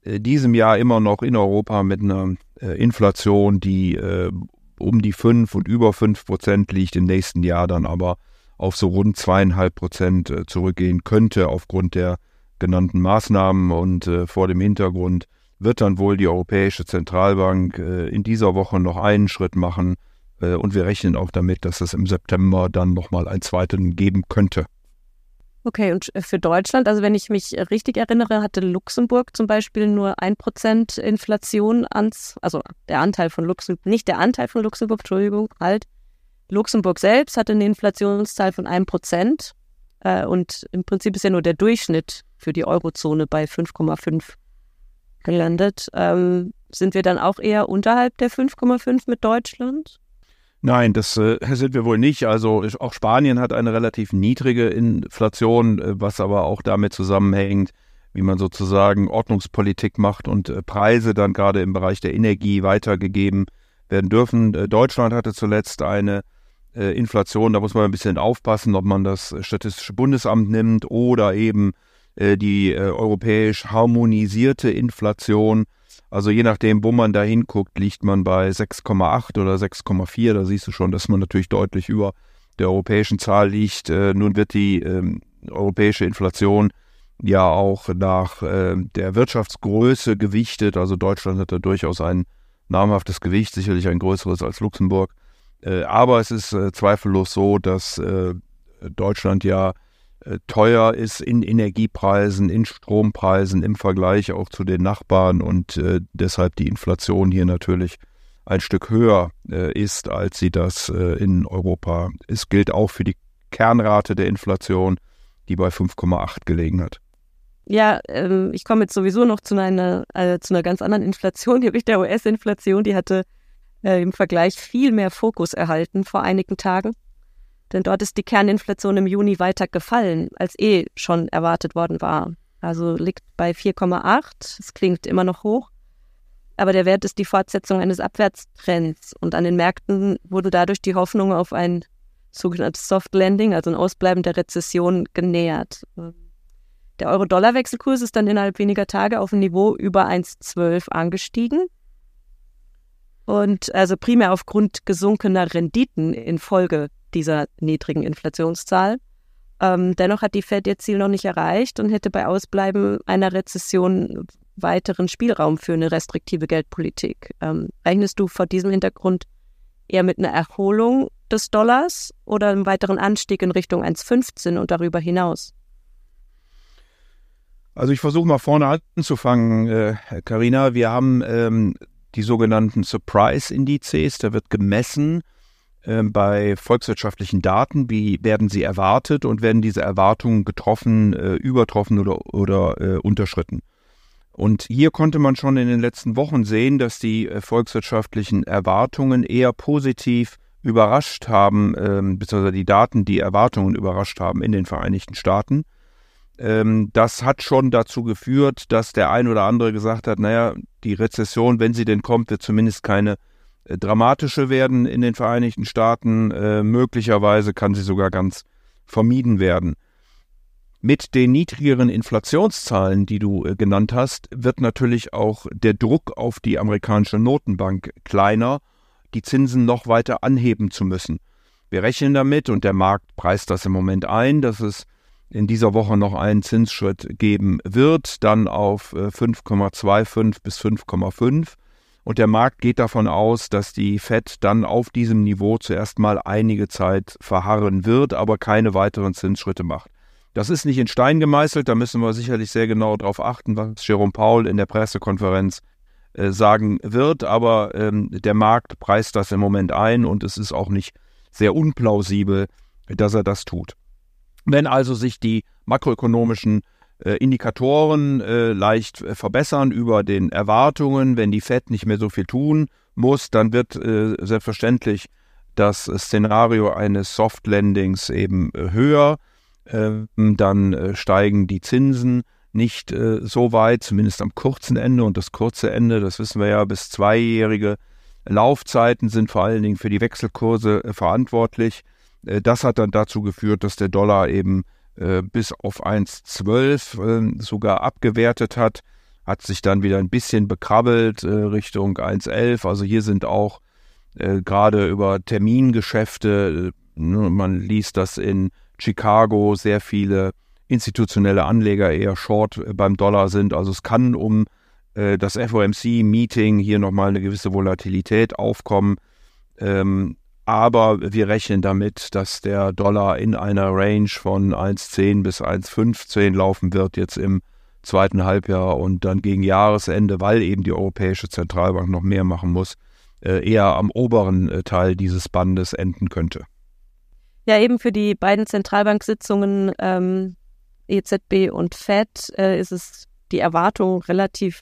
äh, 0.03 0.19
diesem 0.19 0.53
Jahr 0.53 0.77
immer 0.77 0.99
noch 0.99 1.21
in 1.21 1.35
Europa 1.35 1.83
mit 1.83 2.01
einer 2.01 2.35
äh, 2.61 2.77
Inflation, 2.81 3.59
die 3.59 3.95
äh, 3.95 4.31
um 4.79 5.01
die 5.01 5.13
5 5.13 5.55
und 5.55 5.67
über 5.67 5.93
5 5.93 6.25
Prozent 6.25 6.71
liegt, 6.71 6.95
im 6.95 7.05
nächsten 7.05 7.43
Jahr 7.43 7.67
dann 7.67 7.85
aber 7.85 8.17
auf 8.57 8.75
so 8.75 8.87
rund 8.87 9.17
zweieinhalb 9.17 9.75
Prozent 9.75 10.29
äh, 10.29 10.45
zurückgehen 10.45 11.03
könnte 11.03 11.47
aufgrund 11.47 11.95
der 11.95 12.17
genannten 12.59 13.01
Maßnahmen 13.01 13.71
und 13.71 14.07
äh, 14.07 14.27
vor 14.27 14.47
dem 14.47 14.59
Hintergrund 14.59 15.27
wird 15.59 15.81
dann 15.81 15.97
wohl 15.97 16.17
die 16.17 16.27
Europäische 16.27 16.85
Zentralbank 16.85 17.79
in 17.79 18.21
dieser 18.21 18.53
Woche 18.53 18.79
noch 18.79 18.95
einen 18.95 19.27
Schritt 19.27 19.55
machen, 19.55 19.95
und 20.39 20.73
wir 20.73 20.85
rechnen 20.85 21.15
auch 21.15 21.31
damit, 21.31 21.65
dass 21.65 21.81
es 21.81 21.93
im 21.93 22.05
September 22.05 22.69
dann 22.69 22.93
nochmal 22.93 23.27
einen 23.27 23.41
zweiten 23.41 23.95
geben 23.95 24.23
könnte. 24.29 24.65
Okay, 25.67 25.91
und 25.91 26.09
für 26.19 26.39
Deutschland, 26.39 26.87
also 26.87 27.01
wenn 27.01 27.13
ich 27.13 27.29
mich 27.29 27.53
richtig 27.71 27.97
erinnere, 27.97 28.41
hatte 28.41 28.61
Luxemburg 28.61 29.35
zum 29.35 29.47
Beispiel 29.47 29.87
nur 29.87 30.21
ein 30.21 30.37
Prozent 30.37 30.97
Inflation 30.97 31.85
ans, 31.89 32.35
also 32.41 32.61
der 32.87 33.01
Anteil 33.01 33.29
von 33.29 33.43
Luxemburg, 33.43 33.85
nicht 33.85 34.07
der 34.07 34.17
Anteil 34.17 34.47
von 34.47 34.63
Luxemburg, 34.63 35.01
Entschuldigung, 35.01 35.49
halt. 35.59 35.83
Luxemburg 36.49 36.99
selbst 36.99 37.35
hatte 37.35 37.51
eine 37.51 37.65
Inflationszahl 37.65 38.53
von 38.53 38.65
einem 38.65 38.85
Prozent 38.85 39.51
äh, 39.99 40.25
und 40.25 40.65
im 40.71 40.85
Prinzip 40.85 41.17
ist 41.17 41.23
ja 41.23 41.31
nur 41.31 41.41
der 41.41 41.53
Durchschnitt 41.53 42.21
für 42.37 42.53
die 42.53 42.65
Eurozone 42.65 43.27
bei 43.27 43.43
5,5 43.43 44.35
gelandet. 45.25 45.89
Ähm, 45.93 46.53
sind 46.69 46.93
wir 46.93 47.01
dann 47.01 47.17
auch 47.17 47.39
eher 47.39 47.67
unterhalb 47.67 48.17
der 48.19 48.31
5,5 48.31 49.03
mit 49.07 49.21
Deutschland? 49.21 49.99
Nein, 50.67 50.91
das 50.91 51.15
äh, 51.15 51.37
sind 51.55 51.73
wir 51.73 51.85
wohl 51.85 51.97
nicht. 51.97 52.25
Also 52.27 52.61
auch 52.81 52.91
Spanien 52.91 53.39
hat 53.39 53.53
eine 53.53 53.71
relativ 53.71 54.11
niedrige 54.11 54.67
Inflation, 54.67 55.79
äh, 55.79 55.93
was 55.97 56.19
aber 56.19 56.43
auch 56.43 56.61
damit 56.61 56.91
zusammenhängt, 56.91 57.69
wie 58.11 58.21
man 58.21 58.37
sozusagen 58.37 59.07
Ordnungspolitik 59.07 59.97
macht 59.97 60.27
und 60.27 60.49
äh, 60.49 60.61
Preise 60.61 61.13
dann 61.13 61.31
gerade 61.31 61.61
im 61.61 61.71
Bereich 61.71 62.01
der 62.01 62.13
Energie 62.13 62.63
weitergegeben 62.63 63.45
werden 63.87 64.09
dürfen. 64.09 64.53
Äh, 64.55 64.67
Deutschland 64.67 65.13
hatte 65.13 65.33
zuletzt 65.33 65.83
eine 65.83 66.23
äh, 66.75 66.91
Inflation, 66.97 67.53
da 67.53 67.61
muss 67.61 67.73
man 67.73 67.85
ein 67.85 67.91
bisschen 67.91 68.17
aufpassen, 68.17 68.75
ob 68.75 68.83
man 68.83 69.05
das 69.05 69.33
Statistische 69.39 69.93
Bundesamt 69.93 70.49
nimmt 70.49 70.91
oder 70.91 71.33
eben 71.33 71.71
die 72.19 72.75
europäisch 72.75 73.65
harmonisierte 73.65 74.71
Inflation 74.71 75.65
also 76.09 76.29
je 76.29 76.43
nachdem, 76.43 76.83
wo 76.83 76.91
man 76.91 77.11
da 77.11 77.23
hinguckt, 77.23 77.77
liegt 77.77 78.03
man 78.03 78.23
bei 78.23 78.49
6,8 78.49 79.39
oder 79.39 79.55
6,4. 79.55 80.33
Da 80.33 80.45
siehst 80.45 80.67
du 80.67 80.71
schon, 80.71 80.91
dass 80.91 81.09
man 81.09 81.19
natürlich 81.19 81.49
deutlich 81.49 81.89
über 81.89 82.13
der 82.59 82.69
europäischen 82.69 83.19
Zahl 83.19 83.49
liegt. 83.49 83.89
Äh, 83.89 84.13
nun 84.13 84.35
wird 84.35 84.53
die 84.53 84.81
ähm, 84.81 85.21
europäische 85.49 86.05
Inflation 86.05 86.71
ja 87.21 87.49
auch 87.49 87.89
nach 87.89 88.41
äh, 88.41 88.75
der 88.95 89.15
Wirtschaftsgröße 89.15 90.15
gewichtet. 90.15 90.77
Also 90.77 90.95
Deutschland 90.95 91.39
hat 91.39 91.51
da 91.51 91.59
durchaus 91.59 91.99
ein 91.99 92.25
namhaftes 92.69 93.19
Gewicht, 93.19 93.53
sicherlich 93.53 93.87
ein 93.87 93.99
größeres 93.99 94.41
als 94.41 94.61
Luxemburg. 94.61 95.13
Äh, 95.61 95.83
aber 95.83 96.19
es 96.19 96.31
ist 96.31 96.53
äh, 96.53 96.71
zweifellos 96.71 97.33
so, 97.33 97.57
dass 97.57 97.97
äh, 97.97 98.33
Deutschland 98.95 99.43
ja 99.43 99.71
äh, 99.71 99.73
teuer 100.47 100.93
ist 100.93 101.21
in 101.21 101.41
Energiepreisen, 101.41 102.49
in 102.49 102.65
Strompreisen 102.65 103.63
im 103.63 103.75
Vergleich 103.75 104.31
auch 104.31 104.49
zu 104.49 104.63
den 104.63 104.81
Nachbarn 104.81 105.41
und 105.41 105.77
äh, 105.77 106.01
deshalb 106.13 106.55
die 106.55 106.67
Inflation 106.67 107.31
hier 107.31 107.45
natürlich 107.45 107.97
ein 108.45 108.61
Stück 108.61 108.89
höher 108.89 109.31
äh, 109.49 109.71
ist, 109.73 110.09
als 110.09 110.39
sie 110.39 110.51
das 110.51 110.89
äh, 110.89 111.17
in 111.21 111.45
Europa 111.45 112.09
ist. 112.27 112.49
Gilt 112.49 112.71
auch 112.71 112.87
für 112.87 113.03
die 113.03 113.15
Kernrate 113.51 114.15
der 114.15 114.27
Inflation, 114.27 114.97
die 115.49 115.55
bei 115.55 115.67
5,8 115.67 116.45
gelegen 116.45 116.81
hat. 116.81 116.99
Ja, 117.65 117.99
ähm, 118.07 118.51
ich 118.53 118.63
komme 118.63 118.83
jetzt 118.83 118.93
sowieso 118.93 119.25
noch 119.25 119.41
zu 119.41 119.57
einer, 119.59 120.05
äh, 120.13 120.39
zu 120.39 120.53
einer 120.53 120.63
ganz 120.63 120.81
anderen 120.81 121.03
Inflation, 121.03 121.59
nämlich 121.61 121.85
der 121.85 121.99
US-Inflation. 121.99 122.83
Die 122.83 122.95
hatte 122.95 123.23
äh, 123.83 124.01
im 124.01 124.13
Vergleich 124.13 124.55
viel 124.55 124.91
mehr 124.91 125.11
Fokus 125.11 125.53
erhalten 125.53 126.03
vor 126.05 126.21
einigen 126.23 126.57
Tagen. 126.57 126.93
Denn 127.73 127.83
dort 127.83 128.01
ist 128.01 128.17
die 128.17 128.23
Kerninflation 128.23 128.97
im 128.97 129.07
Juni 129.07 129.39
weiter 129.39 129.67
gefallen, 129.67 130.29
als 130.37 130.55
eh 130.57 130.85
schon 130.95 131.27
erwartet 131.29 131.75
worden 131.75 132.01
war. 132.01 132.33
Also 132.61 132.95
liegt 132.95 133.23
bei 133.35 133.51
4,8. 133.51 134.59
Es 134.59 134.73
klingt 134.73 135.05
immer 135.05 135.23
noch 135.23 135.43
hoch. 135.43 135.69
Aber 136.55 136.73
der 136.73 136.85
Wert 136.85 137.05
ist 137.05 137.17
die 137.17 137.25
Fortsetzung 137.25 137.79
eines 137.79 137.99
Abwärtstrends. 137.99 139.13
Und 139.19 139.35
an 139.35 139.43
den 139.43 139.55
Märkten 139.55 140.17
wurde 140.23 140.49
dadurch 140.49 140.81
die 140.81 140.95
Hoffnung 140.95 141.31
auf 141.31 141.53
ein 141.53 141.85
sogenanntes 142.31 142.87
Soft 142.87 143.13
Landing, 143.13 143.53
also 143.53 143.69
ein 143.69 143.75
Ausbleiben 143.75 144.23
der 144.23 144.37
Rezession, 144.37 145.05
genähert. 145.13 145.83
Der 146.99 147.09
Euro-Dollar-Wechselkurs 147.09 148.01
ist 148.01 148.15
dann 148.15 148.27
innerhalb 148.27 148.59
weniger 148.59 148.87
Tage 148.87 149.19
auf 149.19 149.33
ein 149.33 149.39
Niveau 149.39 149.75
über 149.75 150.07
1,12 150.07 150.89
angestiegen. 150.89 151.67
Und 153.25 153.73
also 153.75 153.97
primär 153.97 154.31
aufgrund 154.31 154.85
gesunkener 154.85 155.53
Renditen 155.53 156.13
infolge 156.13 156.87
dieser 157.17 157.47
niedrigen 157.59 158.03
Inflationszahl. 158.03 158.97
Ähm, 159.59 159.95
dennoch 159.95 160.21
hat 160.21 160.35
die 160.35 160.43
Fed 160.43 160.67
ihr 160.67 160.77
Ziel 160.77 160.99
noch 160.99 161.07
nicht 161.07 161.25
erreicht 161.25 161.79
und 161.79 161.89
hätte 161.89 162.11
bei 162.11 162.27
Ausbleiben 162.27 162.99
einer 163.07 163.33
Rezession 163.33 164.27
weiteren 164.55 165.07
Spielraum 165.07 165.57
für 165.57 165.73
eine 165.73 165.91
restriktive 165.91 166.45
Geldpolitik. 166.47 167.31
Ähm, 167.41 167.69
rechnest 167.85 168.19
du 168.19 168.27
vor 168.27 168.45
diesem 168.45 168.69
Hintergrund 168.69 169.23
eher 169.87 170.03
mit 170.03 170.19
einer 170.19 170.29
Erholung 170.29 171.09
des 171.31 171.49
Dollars 171.49 172.13
oder 172.25 172.49
einem 172.49 172.65
weiteren 172.65 172.99
Anstieg 172.99 173.41
in 173.41 173.51
Richtung 173.51 173.83
1,15 173.83 174.57
und 174.59 174.69
darüber 174.69 174.99
hinaus? 174.99 175.53
Also 177.73 177.93
ich 177.93 177.99
versuche 177.99 178.27
mal 178.27 178.39
vorne 178.39 178.79
anzufangen, 178.95 179.97
Karina. 180.25 180.67
Äh, 180.67 180.73
Wir 180.73 180.89
haben 180.89 181.23
ähm, 181.25 181.75
die 182.15 182.23
sogenannten 182.23 182.83
Surprise-Indizes. 182.83 184.17
Da 184.17 184.33
wird 184.33 184.49
gemessen, 184.49 185.21
bei 186.03 186.55
volkswirtschaftlichen 186.57 187.41
Daten, 187.41 187.89
wie 187.89 188.19
werden 188.21 188.49
sie 188.49 188.63
erwartet 188.63 189.23
und 189.23 189.41
werden 189.41 189.61
diese 189.61 189.81
Erwartungen 189.81 190.43
getroffen, 190.43 191.13
äh, 191.13 191.35
übertroffen 191.35 191.99
oder, 191.99 192.33
oder 192.33 192.81
äh, 192.81 192.97
unterschritten. 192.97 193.61
Und 194.37 194.67
hier 194.69 194.91
konnte 194.91 195.17
man 195.17 195.35
schon 195.35 195.57
in 195.57 195.67
den 195.67 195.79
letzten 195.79 196.15
Wochen 196.15 196.43
sehen, 196.43 196.77
dass 196.77 196.99
die 196.99 197.27
äh, 197.27 197.41
volkswirtschaftlichen 197.41 198.43
Erwartungen 198.43 199.23
eher 199.23 199.51
positiv 199.51 200.37
überrascht 200.61 201.27
haben, 201.27 201.73
ähm, 201.75 202.19
beziehungsweise 202.19 202.51
die 202.51 202.65
Daten 202.65 203.03
die 203.03 203.19
Erwartungen 203.19 203.73
überrascht 203.73 204.19
haben 204.19 204.43
in 204.43 204.51
den 204.51 204.65
Vereinigten 204.65 205.15
Staaten. 205.15 205.63
Ähm, 206.37 206.91
das 206.93 207.23
hat 207.23 207.41
schon 207.41 207.71
dazu 207.71 208.03
geführt, 208.03 208.71
dass 208.71 208.93
der 208.93 209.09
ein 209.09 209.27
oder 209.27 209.43
andere 209.43 209.73
gesagt 209.73 210.05
hat, 210.05 210.19
naja, 210.19 210.53
die 210.83 210.93
Rezession, 210.93 211.59
wenn 211.59 211.73
sie 211.73 211.85
denn 211.85 212.03
kommt, 212.03 212.29
wird 212.29 212.43
zumindest 212.43 212.83
keine 212.83 213.15
dramatische 213.67 214.49
werden 214.49 214.85
in 214.85 215.01
den 215.01 215.15
Vereinigten 215.15 215.65
Staaten. 215.65 216.31
Äh, 216.31 216.63
möglicherweise 216.63 217.53
kann 217.53 217.73
sie 217.73 217.83
sogar 217.83 218.09
ganz 218.09 218.43
vermieden 218.85 219.39
werden. 219.39 219.75
Mit 220.79 221.15
den 221.15 221.31
niedrigeren 221.31 221.89
Inflationszahlen, 221.89 223.05
die 223.05 223.19
du 223.19 223.45
äh, 223.45 223.55
genannt 223.55 223.93
hast, 223.93 224.29
wird 224.33 224.61
natürlich 224.61 225.11
auch 225.11 225.47
der 225.51 225.73
Druck 225.73 226.15
auf 226.15 226.39
die 226.39 226.59
amerikanische 226.59 227.19
Notenbank 227.19 227.91
kleiner, 228.03 228.59
die 229.13 229.21
Zinsen 229.21 229.65
noch 229.65 229.87
weiter 229.87 230.23
anheben 230.23 230.71
zu 230.71 230.85
müssen. 230.85 231.19
Wir 231.69 231.83
rechnen 231.83 232.13
damit 232.13 232.49
und 232.49 232.63
der 232.63 232.73
Markt 232.73 233.15
preist 233.15 233.49
das 233.49 233.65
im 233.65 233.71
Moment 233.71 234.05
ein, 234.05 234.41
dass 234.41 234.59
es 234.59 234.85
in 235.29 235.47
dieser 235.47 235.73
Woche 235.73 235.97
noch 235.97 236.13
einen 236.13 236.41
Zinsschritt 236.41 237.07
geben 237.17 237.59
wird, 237.65 238.23
dann 238.23 238.47
auf 238.47 238.93
5,25 238.93 240.37
äh, 240.37 240.39
bis 240.41 240.59
5,5 240.61 241.55
und 242.07 242.19
der 242.19 242.27
Markt 242.27 242.61
geht 242.61 242.79
davon 242.79 243.05
aus, 243.05 243.49
dass 243.49 243.73
die 243.73 243.99
Fed 243.99 244.35
dann 244.39 244.63
auf 244.63 244.89
diesem 244.91 245.25
Niveau 245.25 245.57
zuerst 245.57 245.99
mal 245.99 246.21
einige 246.23 246.69
Zeit 246.69 247.17
verharren 247.19 247.83
wird, 247.83 248.13
aber 248.13 248.37
keine 248.37 248.73
weiteren 248.73 249.13
Zinsschritte 249.13 249.65
macht. 249.65 249.91
Das 250.33 250.49
ist 250.49 250.63
nicht 250.63 250.77
in 250.77 250.87
Stein 250.87 251.19
gemeißelt, 251.19 251.67
da 251.67 251.75
müssen 251.75 251.99
wir 251.99 252.13
sicherlich 252.13 252.49
sehr 252.49 252.65
genau 252.65 252.95
darauf 252.95 253.19
achten, 253.19 253.57
was 253.57 253.85
Jerome 253.85 254.13
Paul 254.13 254.47
in 254.47 254.55
der 254.55 254.67
Pressekonferenz 254.67 255.59
äh, 256.13 256.29
sagen 256.29 256.79
wird, 256.81 257.25
aber 257.25 257.75
ähm, 257.75 258.07
der 258.09 258.35
Markt 258.35 258.79
preist 258.79 259.17
das 259.17 259.33
im 259.33 259.41
Moment 259.41 259.73
ein 259.73 260.05
und 260.05 260.23
es 260.23 260.37
ist 260.37 260.53
auch 260.53 260.69
nicht 260.69 260.95
sehr 261.31 261.53
unplausibel, 261.53 262.47
dass 262.87 263.15
er 263.15 263.25
das 263.25 263.43
tut. 263.43 263.73
Wenn 264.45 264.65
also 264.65 264.93
sich 264.93 265.19
die 265.19 265.43
makroökonomischen 265.65 266.61
Indikatoren 267.17 268.21
äh, 268.21 268.53
leicht 268.53 269.01
äh, 269.01 269.15
verbessern 269.15 269.71
über 269.71 270.03
den 270.03 270.31
Erwartungen. 270.31 271.15
Wenn 271.15 271.31
die 271.31 271.41
Fed 271.41 271.69
nicht 271.69 271.85
mehr 271.85 271.97
so 271.97 272.09
viel 272.09 272.25
tun 272.25 272.67
muss, 272.95 273.29
dann 273.29 273.53
wird 273.53 273.75
äh, 273.75 274.15
selbstverständlich 274.19 275.05
das 275.55 275.85
Szenario 275.85 276.71
eines 276.71 277.15
Soft 277.15 277.45
Landings 277.47 278.09
eben 278.09 278.51
äh, 278.53 278.71
höher. 278.71 279.17
Ähm, 279.67 280.07
dann 280.15 280.73
äh, 280.73 280.95
steigen 280.95 281.45
die 281.47 281.61
Zinsen 281.61 282.23
nicht 282.53 282.89
so 282.89 283.51
weit, 283.51 283.83
zumindest 283.83 284.19
am 284.19 284.33
kurzen 284.33 284.77
Ende. 284.77 285.03
Und 285.03 285.15
das 285.15 285.31
kurze 285.31 285.69
Ende, 285.69 285.99
das 285.99 286.17
wissen 286.17 286.41
wir 286.41 286.47
ja, 286.47 286.65
bis 286.65 286.89
zweijährige 286.89 287.75
Laufzeiten 288.25 289.09
sind 289.09 289.29
vor 289.29 289.43
allen 289.43 289.61
Dingen 289.61 289.77
für 289.77 289.89
die 289.89 290.01
Wechselkurse 290.01 290.81
verantwortlich. 290.91 291.83
das 292.23 292.63
hat 292.63 292.79
dann 292.79 292.89
dazu 292.89 293.21
geführt, 293.21 293.63
dass 293.63 293.75
der 293.75 293.89
Dollar 293.89 294.29
eben 294.29 294.63
äh, 294.97 295.21
bis 295.21 295.53
auf 295.53 295.85
1,12 295.85 297.37
äh, 297.37 297.41
sogar 297.41 297.81
abgewertet 297.81 298.57
hat, 298.57 298.81
hat 299.25 299.41
sich 299.41 299.61
dann 299.61 299.83
wieder 299.83 299.97
ein 299.97 300.09
bisschen 300.09 300.47
bekrabbelt 300.47 301.23
äh, 301.23 301.27
Richtung 301.27 301.97
1,11. 301.97 302.67
Also 302.67 302.83
hier 302.83 303.01
sind 303.01 303.25
auch 303.25 303.61
äh, 304.15 304.41
gerade 304.41 304.87
über 304.87 305.23
Termingeschäfte, 305.23 306.71
äh, 306.95 306.99
ne, 306.99 307.29
man 307.29 307.59
liest 307.59 307.97
das 307.97 308.17
in 308.17 308.49
Chicago, 308.79 309.55
sehr 309.55 309.81
viele 309.81 310.31
institutionelle 310.67 311.45
Anleger 311.45 311.91
eher 311.91 312.15
short 312.15 312.59
beim 312.73 312.97
Dollar 312.97 313.29
sind. 313.29 313.53
Also 313.53 313.71
es 313.71 313.83
kann 313.83 314.15
um 314.15 314.45
das 315.19 315.37
FOMC-Meeting 315.37 316.57
hier 316.57 316.79
nochmal 316.79 317.09
eine 317.09 317.21
gewisse 317.21 317.53
Volatilität 317.53 318.39
aufkommen. 318.39 318.95
Ähm, 319.59 320.17
aber 320.47 320.99
wir 321.01 321.27
rechnen 321.27 321.61
damit, 321.61 322.15
dass 322.15 322.39
der 322.39 322.71
Dollar 322.71 323.19
in 323.19 323.35
einer 323.35 323.69
Range 323.73 324.07
von 324.07 324.53
1,10 324.55 325.21
bis 325.21 325.41
1,15 325.41 326.33
laufen 326.33 326.73
wird 326.73 326.95
jetzt 326.95 327.17
im 327.17 327.41
zweiten 327.83 328.23
Halbjahr 328.23 328.77
und 328.77 329.03
dann 329.03 329.21
gegen 329.21 329.43
Jahresende, 329.43 330.21
weil 330.21 330.41
eben 330.41 330.63
die 330.63 330.71
Europäische 330.71 331.27
Zentralbank 331.27 331.89
noch 331.89 332.01
mehr 332.01 332.23
machen 332.23 332.51
muss, 332.51 332.75
äh, 333.19 333.45
eher 333.45 333.65
am 333.65 333.91
oberen 333.91 334.47
äh, 334.47 334.63
Teil 334.63 334.95
dieses 334.95 335.27
Bandes 335.27 335.73
enden 335.73 336.07
könnte. 336.07 336.45
Ja, 337.45 337.59
eben 337.59 337.77
für 337.77 337.91
die 337.91 338.15
beiden 338.15 338.45
Zentralbanksitzungen 338.45 339.73
ähm, 339.79 340.37
EZB 340.87 341.51
und 341.51 341.75
FED 341.75 342.31
äh, 342.37 342.57
ist 342.57 342.71
es 342.71 343.09
die 343.33 343.39
Erwartung 343.39 344.01
relativ 344.03 344.61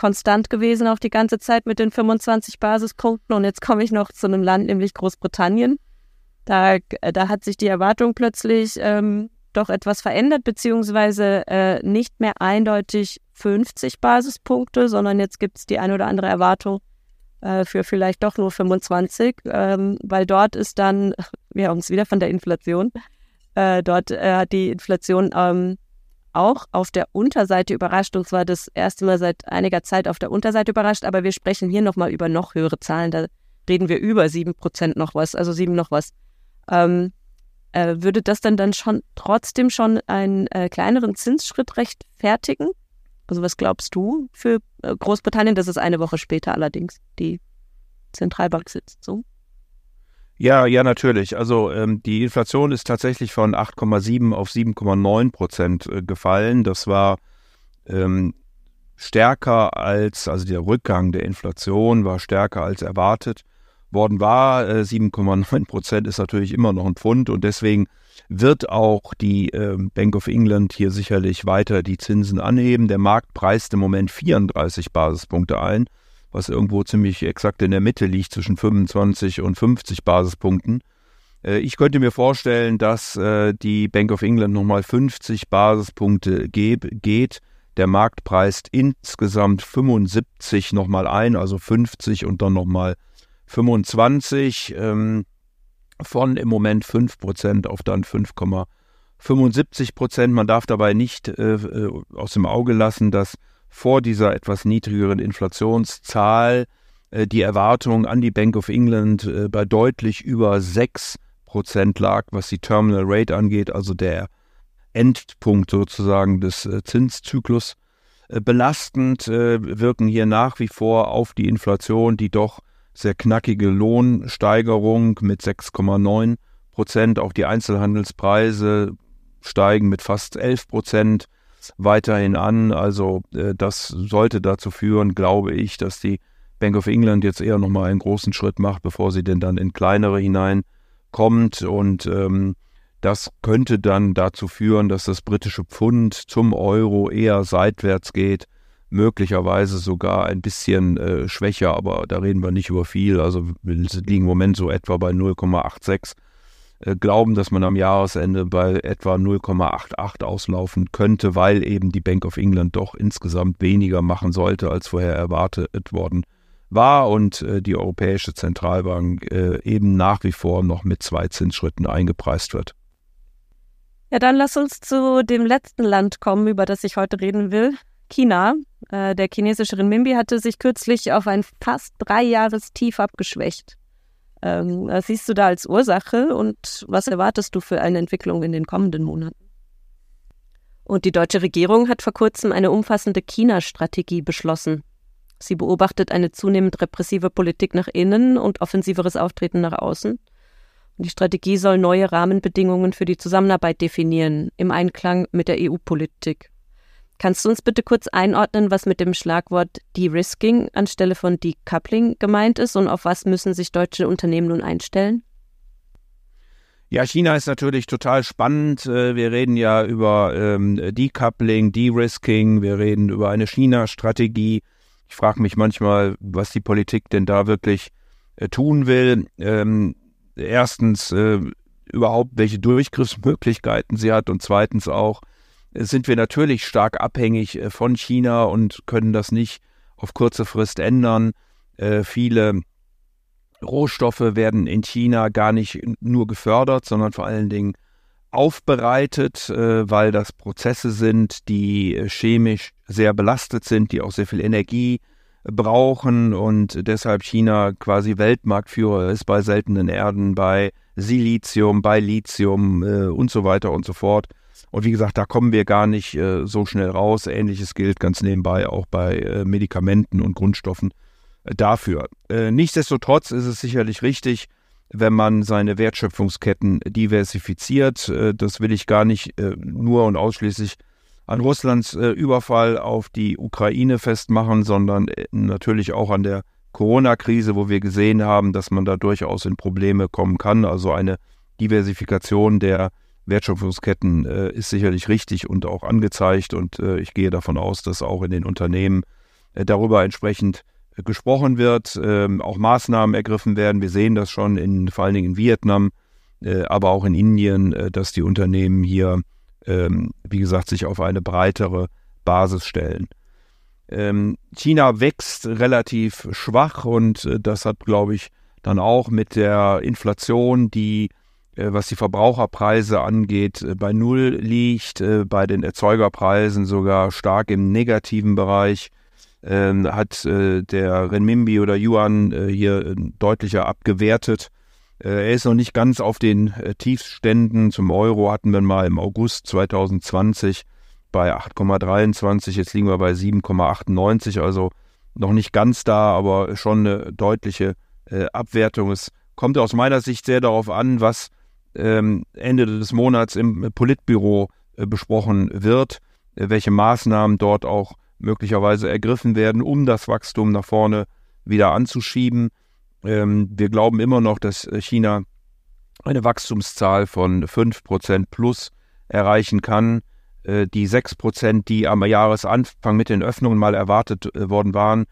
konstant 0.00 0.48
gewesen 0.48 0.86
auch 0.86 0.98
die 0.98 1.10
ganze 1.10 1.38
Zeit 1.38 1.66
mit 1.66 1.78
den 1.78 1.90
25 1.90 2.58
Basispunkten. 2.58 3.36
Und 3.36 3.44
jetzt 3.44 3.60
komme 3.60 3.84
ich 3.84 3.92
noch 3.92 4.10
zu 4.10 4.26
einem 4.26 4.42
Land, 4.42 4.64
nämlich 4.64 4.94
Großbritannien. 4.94 5.78
Da, 6.46 6.78
da 7.02 7.28
hat 7.28 7.44
sich 7.44 7.58
die 7.58 7.66
Erwartung 7.66 8.14
plötzlich 8.14 8.78
ähm, 8.78 9.28
doch 9.52 9.68
etwas 9.68 10.00
verändert, 10.00 10.42
beziehungsweise 10.42 11.46
äh, 11.46 11.86
nicht 11.86 12.18
mehr 12.18 12.32
eindeutig 12.40 13.20
50 13.34 14.00
Basispunkte, 14.00 14.88
sondern 14.88 15.20
jetzt 15.20 15.38
gibt 15.38 15.58
es 15.58 15.66
die 15.66 15.78
ein 15.78 15.92
oder 15.92 16.06
andere 16.06 16.28
Erwartung 16.28 16.80
äh, 17.42 17.66
für 17.66 17.84
vielleicht 17.84 18.22
doch 18.22 18.38
nur 18.38 18.50
25, 18.50 19.36
ähm, 19.44 19.98
weil 20.02 20.24
dort 20.24 20.56
ist 20.56 20.78
dann, 20.78 21.12
wir 21.52 21.68
haben 21.68 21.78
es 21.78 21.90
wieder 21.90 22.06
von 22.06 22.20
der 22.20 22.30
Inflation, 22.30 22.90
äh, 23.54 23.82
dort 23.82 24.10
äh, 24.10 24.34
hat 24.34 24.52
die 24.52 24.70
Inflation 24.70 25.28
ähm, 25.34 25.76
auch 26.32 26.66
auf 26.72 26.90
der 26.90 27.08
Unterseite 27.12 27.74
überrascht. 27.74 28.16
Und 28.16 28.26
zwar 28.26 28.44
das 28.44 28.68
erste 28.74 29.04
Mal 29.04 29.18
seit 29.18 29.46
einiger 29.48 29.82
Zeit 29.82 30.08
auf 30.08 30.18
der 30.18 30.30
Unterseite 30.30 30.70
überrascht. 30.70 31.04
Aber 31.04 31.24
wir 31.24 31.32
sprechen 31.32 31.70
hier 31.70 31.82
nochmal 31.82 32.10
über 32.10 32.28
noch 32.28 32.54
höhere 32.54 32.78
Zahlen. 32.80 33.10
Da 33.10 33.26
reden 33.68 33.88
wir 33.88 33.98
über 33.98 34.28
sieben 34.28 34.54
Prozent 34.54 34.96
noch 34.96 35.14
was, 35.14 35.34
also 35.34 35.52
sieben 35.52 35.74
noch 35.74 35.90
was. 35.90 36.10
Ähm, 36.70 37.12
äh, 37.72 37.96
würde 37.98 38.22
das 38.22 38.40
dann 38.40 38.56
dann 38.56 38.72
schon 38.72 39.02
trotzdem 39.14 39.70
schon 39.70 40.00
einen 40.06 40.46
äh, 40.48 40.68
kleineren 40.68 41.14
Zinsschritt 41.14 41.76
rechtfertigen? 41.76 42.70
Also 43.26 43.42
was 43.42 43.56
glaubst 43.56 43.94
du 43.94 44.28
für 44.32 44.58
äh, 44.82 44.96
Großbritannien? 44.96 45.54
Das 45.54 45.68
ist 45.68 45.78
eine 45.78 46.00
Woche 46.00 46.18
später 46.18 46.52
allerdings 46.52 46.96
die 47.18 47.40
Zentralbank 48.12 48.68
sitzt 48.68 49.04
so. 49.04 49.22
Ja, 50.42 50.64
ja, 50.64 50.82
natürlich. 50.82 51.36
Also 51.36 51.70
ähm, 51.70 52.02
die 52.02 52.22
Inflation 52.22 52.72
ist 52.72 52.86
tatsächlich 52.86 53.30
von 53.30 53.54
8,7 53.54 54.32
auf 54.32 54.48
7,9 54.48 55.32
Prozent 55.32 55.86
äh, 55.86 56.00
gefallen. 56.00 56.64
Das 56.64 56.86
war 56.86 57.18
ähm, 57.86 58.32
stärker 58.96 59.76
als, 59.76 60.28
also 60.28 60.46
der 60.46 60.64
Rückgang 60.64 61.12
der 61.12 61.26
Inflation 61.26 62.06
war 62.06 62.18
stärker 62.18 62.62
als 62.62 62.80
erwartet 62.80 63.42
worden 63.90 64.18
war. 64.18 64.66
Äh, 64.66 64.80
7,9 64.80 65.66
Prozent 65.66 66.06
ist 66.06 66.16
natürlich 66.16 66.54
immer 66.54 66.72
noch 66.72 66.86
ein 66.86 66.96
Pfund 66.96 67.28
und 67.28 67.44
deswegen 67.44 67.86
wird 68.30 68.70
auch 68.70 69.12
die 69.12 69.52
äh, 69.52 69.76
Bank 69.92 70.16
of 70.16 70.26
England 70.26 70.72
hier 70.72 70.90
sicherlich 70.90 71.44
weiter 71.44 71.82
die 71.82 71.98
Zinsen 71.98 72.40
anheben. 72.40 72.88
Der 72.88 72.96
Markt 72.96 73.34
preist 73.34 73.74
im 73.74 73.80
Moment 73.80 74.10
34 74.10 74.90
Basispunkte 74.90 75.60
ein 75.60 75.84
was 76.32 76.48
irgendwo 76.48 76.82
ziemlich 76.84 77.22
exakt 77.22 77.62
in 77.62 77.70
der 77.70 77.80
Mitte 77.80 78.06
liegt 78.06 78.32
zwischen 78.32 78.56
25 78.56 79.40
und 79.40 79.56
50 79.56 80.04
Basispunkten. 80.04 80.82
Äh, 81.44 81.58
ich 81.58 81.76
könnte 81.76 82.00
mir 82.00 82.10
vorstellen, 82.10 82.78
dass 82.78 83.16
äh, 83.16 83.54
die 83.54 83.88
Bank 83.88 84.12
of 84.12 84.22
England 84.22 84.54
nochmal 84.54 84.82
50 84.82 85.48
Basispunkte 85.48 86.48
geht. 86.48 87.40
Der 87.76 87.86
Markt 87.86 88.24
preist 88.24 88.68
insgesamt 88.72 89.62
75 89.62 90.72
nochmal 90.72 91.06
ein, 91.06 91.36
also 91.36 91.58
50 91.58 92.26
und 92.26 92.42
dann 92.42 92.52
nochmal 92.52 92.96
25. 93.46 94.74
Ähm, 94.76 95.24
von 96.02 96.36
im 96.36 96.48
Moment 96.48 96.84
5% 96.84 97.66
auf 97.66 97.82
dann 97.82 98.04
5,75%. 98.04 100.28
Man 100.28 100.46
darf 100.46 100.66
dabei 100.66 100.92
nicht 100.94 101.26
äh, 101.28 101.58
aus 102.14 102.32
dem 102.32 102.46
Auge 102.46 102.72
lassen, 102.72 103.10
dass 103.10 103.34
vor 103.70 104.02
dieser 104.02 104.34
etwas 104.34 104.64
niedrigeren 104.64 105.18
Inflationszahl 105.18 106.66
die 107.12 107.40
Erwartung 107.40 108.06
an 108.06 108.20
die 108.20 108.30
Bank 108.30 108.56
of 108.56 108.68
England 108.68 109.28
bei 109.50 109.64
deutlich 109.64 110.22
über 110.22 110.60
6 110.60 111.16
Prozent 111.50 111.98
lag, 111.98 112.26
was 112.30 112.48
die 112.48 112.60
Terminal 112.60 113.02
Rate 113.04 113.36
angeht, 113.36 113.74
also 113.74 113.94
der 113.94 114.28
Endpunkt 114.92 115.70
sozusagen 115.70 116.40
des 116.40 116.64
äh, 116.66 116.82
Zinszyklus. 116.84 117.74
Äh, 118.28 118.40
belastend 118.40 119.26
äh, 119.26 119.58
wirken 119.80 120.06
hier 120.06 120.26
nach 120.26 120.58
wie 120.60 120.68
vor 120.68 121.08
auf 121.08 121.32
die 121.34 121.48
Inflation 121.48 122.16
die 122.16 122.30
doch 122.30 122.60
sehr 122.94 123.14
knackige 123.14 123.68
Lohnsteigerung 123.68 125.18
mit 125.22 125.42
6,9 125.42 126.36
Prozent. 126.70 127.18
Auch 127.18 127.32
die 127.32 127.46
Einzelhandelspreise 127.46 128.92
steigen 129.40 129.88
mit 129.88 130.02
fast 130.02 130.36
11 130.36 130.68
Prozent 130.68 131.24
weiterhin 131.78 132.36
an. 132.36 132.72
Also 132.72 133.22
das 133.30 133.88
sollte 133.88 134.40
dazu 134.40 134.70
führen, 134.70 135.14
glaube 135.14 135.54
ich, 135.54 135.76
dass 135.76 136.00
die 136.00 136.20
Bank 136.58 136.76
of 136.76 136.86
England 136.86 137.24
jetzt 137.24 137.40
eher 137.40 137.58
nochmal 137.58 137.90
einen 137.90 137.98
großen 137.98 138.32
Schritt 138.32 138.58
macht, 138.58 138.82
bevor 138.82 139.12
sie 139.12 139.24
denn 139.24 139.40
dann 139.40 139.56
in 139.56 139.72
kleinere 139.72 140.20
hinein 140.20 140.62
kommt 141.10 141.62
und 141.62 142.06
ähm, 142.06 142.54
das 143.00 143.30
könnte 143.40 143.78
dann 143.78 144.12
dazu 144.12 144.46
führen, 144.46 144.88
dass 144.88 145.04
das 145.04 145.22
britische 145.22 145.64
Pfund 145.64 146.14
zum 146.14 146.52
Euro 146.52 147.10
eher 147.10 147.44
seitwärts 147.44 148.12
geht, 148.12 148.44
möglicherweise 148.90 149.78
sogar 149.78 150.26
ein 150.26 150.42
bisschen 150.42 150.98
äh, 150.98 151.28
schwächer, 151.28 151.74
aber 151.74 152.04
da 152.06 152.18
reden 152.18 152.42
wir 152.42 152.50
nicht 152.50 152.68
über 152.68 152.84
viel. 152.84 153.18
Also 153.20 153.48
wir 153.62 153.74
liegen 153.74 154.24
im 154.24 154.28
Moment 154.28 154.56
so 154.56 154.70
etwa 154.70 154.98
bei 154.98 155.10
0,86. 155.10 156.12
Äh, 156.80 156.96
glauben, 156.96 157.34
dass 157.34 157.50
man 157.50 157.62
am 157.62 157.76
Jahresende 157.76 158.46
bei 158.46 158.80
etwa 158.82 159.14
0,88 159.14 160.24
auslaufen 160.24 160.92
könnte, 160.92 161.34
weil 161.34 161.66
eben 161.66 161.92
die 161.92 162.00
Bank 162.00 162.24
of 162.24 162.36
England 162.36 162.76
doch 162.76 162.94
insgesamt 162.94 163.60
weniger 163.60 164.02
machen 164.02 164.32
sollte, 164.32 164.70
als 164.70 164.88
vorher 164.88 165.14
erwartet 165.14 165.92
worden 165.92 166.24
war 166.70 167.10
und 167.10 167.42
äh, 167.42 167.60
die 167.60 167.76
Europäische 167.76 168.32
Zentralbank 168.32 169.30
äh, 169.30 169.60
eben 169.64 169.96
nach 169.96 170.22
wie 170.22 170.32
vor 170.32 170.62
noch 170.62 170.84
mit 170.84 171.02
zwei 171.02 171.28
Zinsschritten 171.28 171.86
eingepreist 171.86 172.54
wird. 172.54 172.74
Ja, 174.10 174.18
dann 174.18 174.36
lass 174.36 174.56
uns 174.56 174.80
zu 174.80 175.22
dem 175.22 175.44
letzten 175.44 175.84
Land 175.84 176.20
kommen, 176.20 176.48
über 176.48 176.64
das 176.64 176.82
ich 176.82 176.96
heute 176.96 177.20
reden 177.20 177.52
will. 177.52 177.74
China. 178.08 178.54
Der 178.90 179.28
chinesische 179.32 179.78
Renminbi 179.78 180.14
hatte 180.14 180.40
sich 180.40 180.58
kürzlich 180.58 181.12
auf 181.12 181.28
ein 181.28 181.44
fast 181.62 181.94
drei 181.98 182.24
Jahres 182.24 182.72
Tief 182.72 182.98
abgeschwächt. 182.98 183.76
Ähm, 184.42 184.86
was 184.88 185.06
siehst 185.06 185.28
du 185.28 185.34
da 185.34 185.46
als 185.46 185.66
Ursache 185.66 186.34
und 186.34 186.84
was 186.88 187.08
erwartest 187.08 187.54
du 187.54 187.60
für 187.60 187.80
eine 187.80 187.98
Entwicklung 187.98 188.42
in 188.42 188.52
den 188.52 188.66
kommenden 188.66 189.02
Monaten? 189.02 189.50
Und 190.84 191.04
die 191.04 191.12
deutsche 191.12 191.42
Regierung 191.42 191.88
hat 191.88 192.02
vor 192.02 192.12
kurzem 192.12 192.50
eine 192.50 192.70
umfassende 192.70 193.22
China-Strategie 193.22 194.22
beschlossen. 194.22 194.82
Sie 195.38 195.56
beobachtet 195.56 196.10
eine 196.12 196.32
zunehmend 196.32 196.80
repressive 196.82 197.30
Politik 197.30 197.74
nach 197.74 197.88
innen 197.88 198.36
und 198.36 198.60
offensiveres 198.60 199.16
Auftreten 199.16 199.60
nach 199.60 199.78
außen. 199.78 200.18
Die 200.98 201.08
Strategie 201.08 201.56
soll 201.56 201.78
neue 201.78 202.12
Rahmenbedingungen 202.12 202.92
für 202.92 203.06
die 203.06 203.16
Zusammenarbeit 203.16 203.80
definieren, 203.80 204.50
im 204.56 204.70
Einklang 204.70 205.26
mit 205.32 205.48
der 205.48 205.56
EU-Politik. 205.58 206.50
Kannst 207.20 207.44
du 207.44 207.50
uns 207.50 207.60
bitte 207.60 207.82
kurz 207.82 208.06
einordnen, 208.08 208.70
was 208.70 208.86
mit 208.86 208.98
dem 208.98 209.12
Schlagwort 209.12 209.76
De-Risking 209.94 210.70
anstelle 210.72 211.14
von 211.14 211.38
Decoupling 211.38 212.16
gemeint 212.18 212.58
ist 212.58 212.76
und 212.76 212.88
auf 212.88 213.04
was 213.04 213.26
müssen 213.26 213.52
sich 213.52 213.72
deutsche 213.72 214.08
Unternehmen 214.08 214.48
nun 214.48 214.62
einstellen? 214.62 215.22
Ja, 216.88 217.04
China 217.04 217.36
ist 217.36 217.46
natürlich 217.46 217.84
total 217.84 218.24
spannend. 218.24 218.86
Äh, 218.86 219.16
wir 219.16 219.32
reden 219.32 219.58
ja 219.58 219.84
über 219.84 220.34
ähm, 220.34 220.80
Decoupling, 220.94 221.72
De-Risking, 221.72 222.62
wir 222.62 222.78
reden 222.78 223.10
über 223.10 223.28
eine 223.28 223.46
China-Strategie. 223.46 224.62
Ich 225.06 225.14
frage 225.14 225.42
mich 225.42 225.58
manchmal, 225.58 226.16
was 226.20 226.52
die 226.52 226.60
Politik 226.60 227.10
denn 227.10 227.26
da 227.26 227.46
wirklich 227.46 227.88
äh, 228.36 228.48
tun 228.48 228.86
will. 228.86 229.26
Ähm, 229.36 229.94
erstens 230.36 231.12
äh, 231.12 231.38
überhaupt, 231.92 232.30
welche 232.36 232.60
Durchgriffsmöglichkeiten 232.60 233.98
sie 233.98 234.10
hat 234.10 234.30
und 234.30 234.40
zweitens 234.40 234.88
auch, 234.88 235.20
sind 235.74 236.08
wir 236.08 236.16
natürlich 236.16 236.64
stark 236.64 237.00
abhängig 237.00 237.56
äh, 237.58 237.70
von 237.70 237.96
China 237.96 238.44
und 238.44 238.80
können 238.86 239.12
das 239.12 239.32
nicht 239.32 239.62
auf 239.96 240.14
kurze 240.14 240.44
Frist 240.44 240.78
ändern. 240.78 241.32
Äh, 241.76 242.04
viele 242.04 242.60
Rohstoffe 243.62 244.20
werden 244.20 244.66
in 244.66 244.82
China 244.82 245.28
gar 245.28 245.52
nicht 245.52 245.80
nur 246.00 246.26
gefördert, 246.26 246.86
sondern 246.86 247.12
vor 247.12 247.26
allen 247.26 247.48
Dingen 247.48 247.74
aufbereitet, 248.30 249.50
äh, 249.50 249.88
weil 249.88 250.12
das 250.12 250.32
Prozesse 250.32 250.90
sind, 250.90 251.48
die 251.48 252.02
chemisch 252.08 252.70
sehr 252.86 253.12
belastet 253.12 253.64
sind, 253.64 253.92
die 253.92 254.00
auch 254.00 254.12
sehr 254.12 254.26
viel 254.26 254.40
Energie 254.40 255.00
brauchen 255.44 256.34
und 256.34 256.86
deshalb 256.86 257.22
China 257.22 257.72
quasi 257.72 258.18
Weltmarktführer 258.18 259.10
ist 259.10 259.24
bei 259.24 259.40
seltenen 259.40 259.88
Erden, 259.88 260.34
bei 260.34 260.70
Silizium, 260.96 261.80
bei 261.80 261.98
Lithium 261.98 262.82
und 262.82 263.30
so 263.30 263.42
weiter 263.42 263.72
und 263.72 263.86
so 263.86 263.94
fort. 263.94 264.26
Und 264.70 264.84
wie 264.84 264.90
gesagt, 264.90 265.18
da 265.18 265.24
kommen 265.24 265.52
wir 265.52 265.64
gar 265.64 265.86
nicht 265.86 266.14
äh, 266.14 266.46
so 266.46 266.66
schnell 266.66 266.90
raus. 266.90 267.26
Ähnliches 267.26 267.74
gilt 267.74 268.00
ganz 268.00 268.22
nebenbei 268.22 268.68
auch 268.68 268.86
bei 268.86 269.18
äh, 269.18 269.44
Medikamenten 269.44 270.20
und 270.20 270.34
Grundstoffen 270.34 270.92
äh, 271.44 271.54
dafür. 271.54 272.08
nichtsdestotrotz 272.28 273.30
ist 273.30 273.46
es 273.46 273.60
sicherlich 273.60 274.02
richtig, 274.02 274.48
wenn 274.92 275.12
man 275.12 275.42
seine 275.42 275.78
Wertschöpfungsketten 275.78 276.80
diversifiziert. 276.86 278.08
Äh, 278.08 278.34
das 278.34 278.60
will 278.60 278.72
ich 278.72 278.86
gar 278.86 279.04
nicht 279.04 279.38
äh, 279.40 279.56
nur 279.56 280.04
und 280.06 280.16
ausschließlich 280.16 280.74
an 281.26 281.40
Russlands 281.40 281.94
äh, 281.94 282.10
Überfall 282.10 282.76
auf 282.76 283.08
die 283.08 283.38
Ukraine 283.38 283.98
festmachen, 283.98 284.64
sondern 284.64 285.06
natürlich 285.30 285.92
auch 285.92 286.10
an 286.10 286.24
der 286.24 286.42
Corona-Krise, 286.72 287.54
wo 287.54 287.68
wir 287.68 287.80
gesehen 287.80 288.22
haben, 288.22 288.52
dass 288.52 288.70
man 288.70 288.84
da 288.84 288.96
durchaus 288.96 289.44
in 289.44 289.56
Probleme 289.56 290.08
kommen 290.08 290.38
kann. 290.38 290.64
Also 290.64 290.92
eine 290.92 291.16
Diversifikation 291.60 292.58
der 292.58 292.90
Wertschöpfungsketten 293.30 294.24
ist 294.24 294.70
sicherlich 294.70 295.08
richtig 295.08 295.48
und 295.48 295.64
auch 295.64 295.82
angezeigt. 295.82 296.52
Und 296.52 296.78
ich 296.78 297.14
gehe 297.14 297.30
davon 297.30 297.56
aus, 297.56 297.82
dass 297.82 298.02
auch 298.02 298.22
in 298.22 298.30
den 298.30 298.44
Unternehmen 298.44 299.02
darüber 299.54 300.04
entsprechend 300.04 300.64
gesprochen 301.04 301.58
wird, 301.58 301.98
ähm, 302.02 302.40
auch 302.40 302.56
Maßnahmen 302.56 303.14
ergriffen 303.14 303.56
werden. 303.56 303.82
Wir 303.82 303.90
sehen 303.90 304.14
das 304.14 304.30
schon 304.30 304.56
in, 304.56 304.88
vor 304.88 305.04
allen 305.04 305.14
Dingen 305.14 305.30
in 305.30 305.36
Vietnam, 305.36 305.90
äh, 306.42 306.62
aber 306.62 306.90
auch 306.90 307.04
in 307.04 307.14
Indien, 307.14 307.72
äh, 307.72 307.90
dass 307.90 308.12
die 308.12 308.22
Unternehmen 308.22 308.82
hier, 308.82 309.22
ähm, 309.66 310.10
wie 310.28 310.38
gesagt, 310.38 310.68
sich 310.68 310.86
auf 310.86 311.00
eine 311.00 311.22
breitere 311.22 311.86
Basis 312.24 312.66
stellen. 312.66 313.08
Ähm, 313.88 314.36
China 314.56 315.00
wächst 315.00 315.46
relativ 315.46 316.28
schwach 316.32 316.84
und 316.84 317.24
äh, 317.24 317.40
das 317.40 317.64
hat, 317.64 317.80
glaube 317.80 318.14
ich, 318.14 318.28
dann 318.62 318.78
auch 318.78 319.08
mit 319.08 319.36
der 319.36 319.80
Inflation, 319.82 320.70
die 320.70 321.06
äh, 321.06 321.08
was 321.56 321.88
die 321.88 321.96
Verbraucherpreise 321.96 323.00
angeht, 323.00 323.62
äh, 323.62 323.74
bei 323.74 323.92
Null 323.92 324.38
liegt, 324.40 325.00
äh, 325.00 325.24
bei 325.24 325.46
den 325.46 325.62
Erzeugerpreisen 325.62 326.64
sogar 326.64 327.10
stark 327.10 327.50
im 327.50 327.72
negativen 327.72 328.34
Bereich 328.34 328.90
ähm, 329.42 329.86
hat 329.90 330.24
äh, 330.24 330.62
der 330.62 331.10
Renminbi 331.10 331.60
oder 331.60 331.76
Yuan 331.76 332.32
äh, 332.32 332.48
hier 332.48 332.86
äh, 332.86 332.94
deutlicher 333.18 333.66
abgewertet. 333.66 334.48
Äh, 335.02 335.28
er 335.28 335.32
ist 335.32 335.44
noch 335.44 335.54
nicht 335.54 335.72
ganz 335.72 336.00
auf 336.00 336.18
den 336.18 336.48
äh, 336.48 336.74
Tiefständen. 336.74 337.72
Zum 337.72 337.90
Euro 337.90 338.30
hatten 338.30 338.52
wir 338.52 338.60
mal 338.60 338.86
im 338.86 338.98
August 338.98 339.46
2020 339.46 340.62
bei 341.12 341.34
8,23, 341.34 342.52
jetzt 342.52 342.72
liegen 342.74 342.86
wir 342.86 342.98
bei 342.98 343.12
7,98, 343.12 344.40
also 344.40 344.70
noch 345.14 345.32
nicht 345.32 345.52
ganz 345.52 345.82
da, 345.82 346.12
aber 346.12 346.56
schon 346.56 346.86
eine 346.86 347.12
deutliche 347.12 347.74
äh, 348.04 348.26
Abwertung. 348.32 348.92
Es 348.92 349.10
kommt 349.34 349.58
aus 349.58 349.72
meiner 349.72 350.00
Sicht 350.00 350.26
sehr 350.26 350.40
darauf 350.40 350.70
an, 350.70 351.00
was 351.00 351.28
ähm, 351.74 352.24
Ende 352.32 352.66
des 352.66 352.92
Monats 352.92 353.36
im 353.36 353.70
Politbüro 353.74 354.48
besprochen 354.76 355.50
wird, 355.52 355.98
welche 356.34 356.70
Maßnahmen 356.70 357.38
dort 357.38 357.64
auch 357.64 357.94
möglicherweise 358.18 358.88
ergriffen 358.88 359.34
werden, 359.34 359.62
um 359.62 359.86
das 359.86 360.08
Wachstum 360.08 360.52
nach 360.52 360.64
vorne 360.64 361.06
wieder 361.44 361.72
anzuschieben. 361.72 362.50
Ähm, 363.04 363.48
wir 363.52 363.68
glauben 363.68 364.00
immer 364.00 364.20
noch, 364.20 364.38
dass 364.38 364.68
China 364.78 365.22
eine 366.04 366.24
Wachstumszahl 366.24 367.06
von 367.06 367.44
5% 367.44 368.26
plus 368.30 368.70
erreichen 369.08 369.62
kann. 369.62 370.00
Äh, 370.44 370.66
die 370.66 370.88
6%, 370.88 371.64
die 371.64 371.88
am 371.88 372.04
Jahresanfang 372.04 372.96
mit 372.96 373.08
den 373.08 373.22
Öffnungen 373.22 373.58
mal 373.58 373.74
erwartet 373.74 374.34
äh, 374.34 374.48
worden 374.48 374.74
waren, 374.74 375.04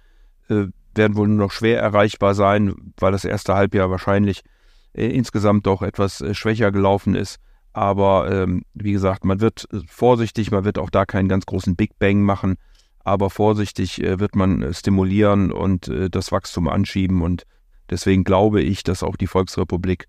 äh, 0.48 0.66
werden 0.94 1.16
wohl 1.16 1.28
nur 1.28 1.46
noch 1.46 1.52
schwer 1.52 1.80
erreichbar 1.80 2.34
sein, 2.34 2.74
weil 2.98 3.12
das 3.12 3.24
erste 3.24 3.54
Halbjahr 3.54 3.90
wahrscheinlich 3.90 4.40
äh, 4.40 4.48
insgesamt 4.92 5.66
doch 5.66 5.82
etwas 5.82 6.20
äh, 6.20 6.34
schwächer 6.34 6.72
gelaufen 6.72 7.14
ist. 7.14 7.38
Aber 7.72 8.30
ähm, 8.30 8.62
wie 8.74 8.92
gesagt, 8.92 9.24
man 9.24 9.40
wird 9.40 9.68
äh, 9.72 9.80
vorsichtig, 9.86 10.50
man 10.50 10.64
wird 10.64 10.78
auch 10.78 10.90
da 10.90 11.04
keinen 11.04 11.28
ganz 11.28 11.46
großen 11.46 11.76
Big 11.76 11.98
Bang 11.98 12.22
machen, 12.22 12.56
aber 13.04 13.30
vorsichtig 13.30 14.02
äh, 14.02 14.18
wird 14.18 14.34
man 14.34 14.62
äh, 14.62 14.74
stimulieren 14.74 15.52
und 15.52 15.88
äh, 15.88 16.10
das 16.10 16.32
Wachstum 16.32 16.68
anschieben. 16.68 17.22
Und 17.22 17.44
deswegen 17.90 18.24
glaube 18.24 18.62
ich, 18.62 18.82
dass 18.82 19.02
auch 19.02 19.16
die 19.16 19.26
Volksrepublik 19.26 20.06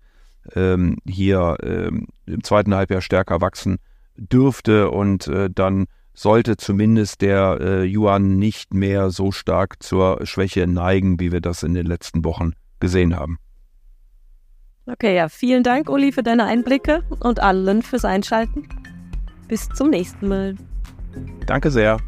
ähm, 0.54 0.96
hier 1.06 1.58
ähm, 1.62 2.08
im 2.26 2.42
zweiten 2.42 2.74
Halbjahr 2.74 3.02
stärker 3.02 3.40
wachsen 3.40 3.78
dürfte 4.16 4.90
und 4.90 5.28
äh, 5.28 5.48
dann 5.50 5.86
sollte 6.12 6.56
zumindest 6.56 7.22
der 7.22 7.58
äh, 7.60 7.84
Yuan 7.84 8.36
nicht 8.36 8.74
mehr 8.74 9.10
so 9.10 9.32
stark 9.32 9.82
zur 9.82 10.26
Schwäche 10.26 10.66
neigen, 10.66 11.20
wie 11.20 11.32
wir 11.32 11.40
das 11.40 11.62
in 11.62 11.74
den 11.74 11.86
letzten 11.86 12.24
Wochen 12.24 12.52
gesehen 12.80 13.16
haben. 13.16 13.38
Okay, 14.92 15.14
ja, 15.16 15.28
vielen 15.28 15.62
Dank, 15.62 15.88
Uli, 15.88 16.12
für 16.12 16.22
deine 16.22 16.44
Einblicke 16.44 17.02
und 17.20 17.40
allen 17.40 17.82
fürs 17.82 18.04
Einschalten. 18.04 18.68
Bis 19.48 19.68
zum 19.68 19.90
nächsten 19.90 20.28
Mal. 20.28 20.56
Danke 21.46 21.70
sehr. 21.70 21.98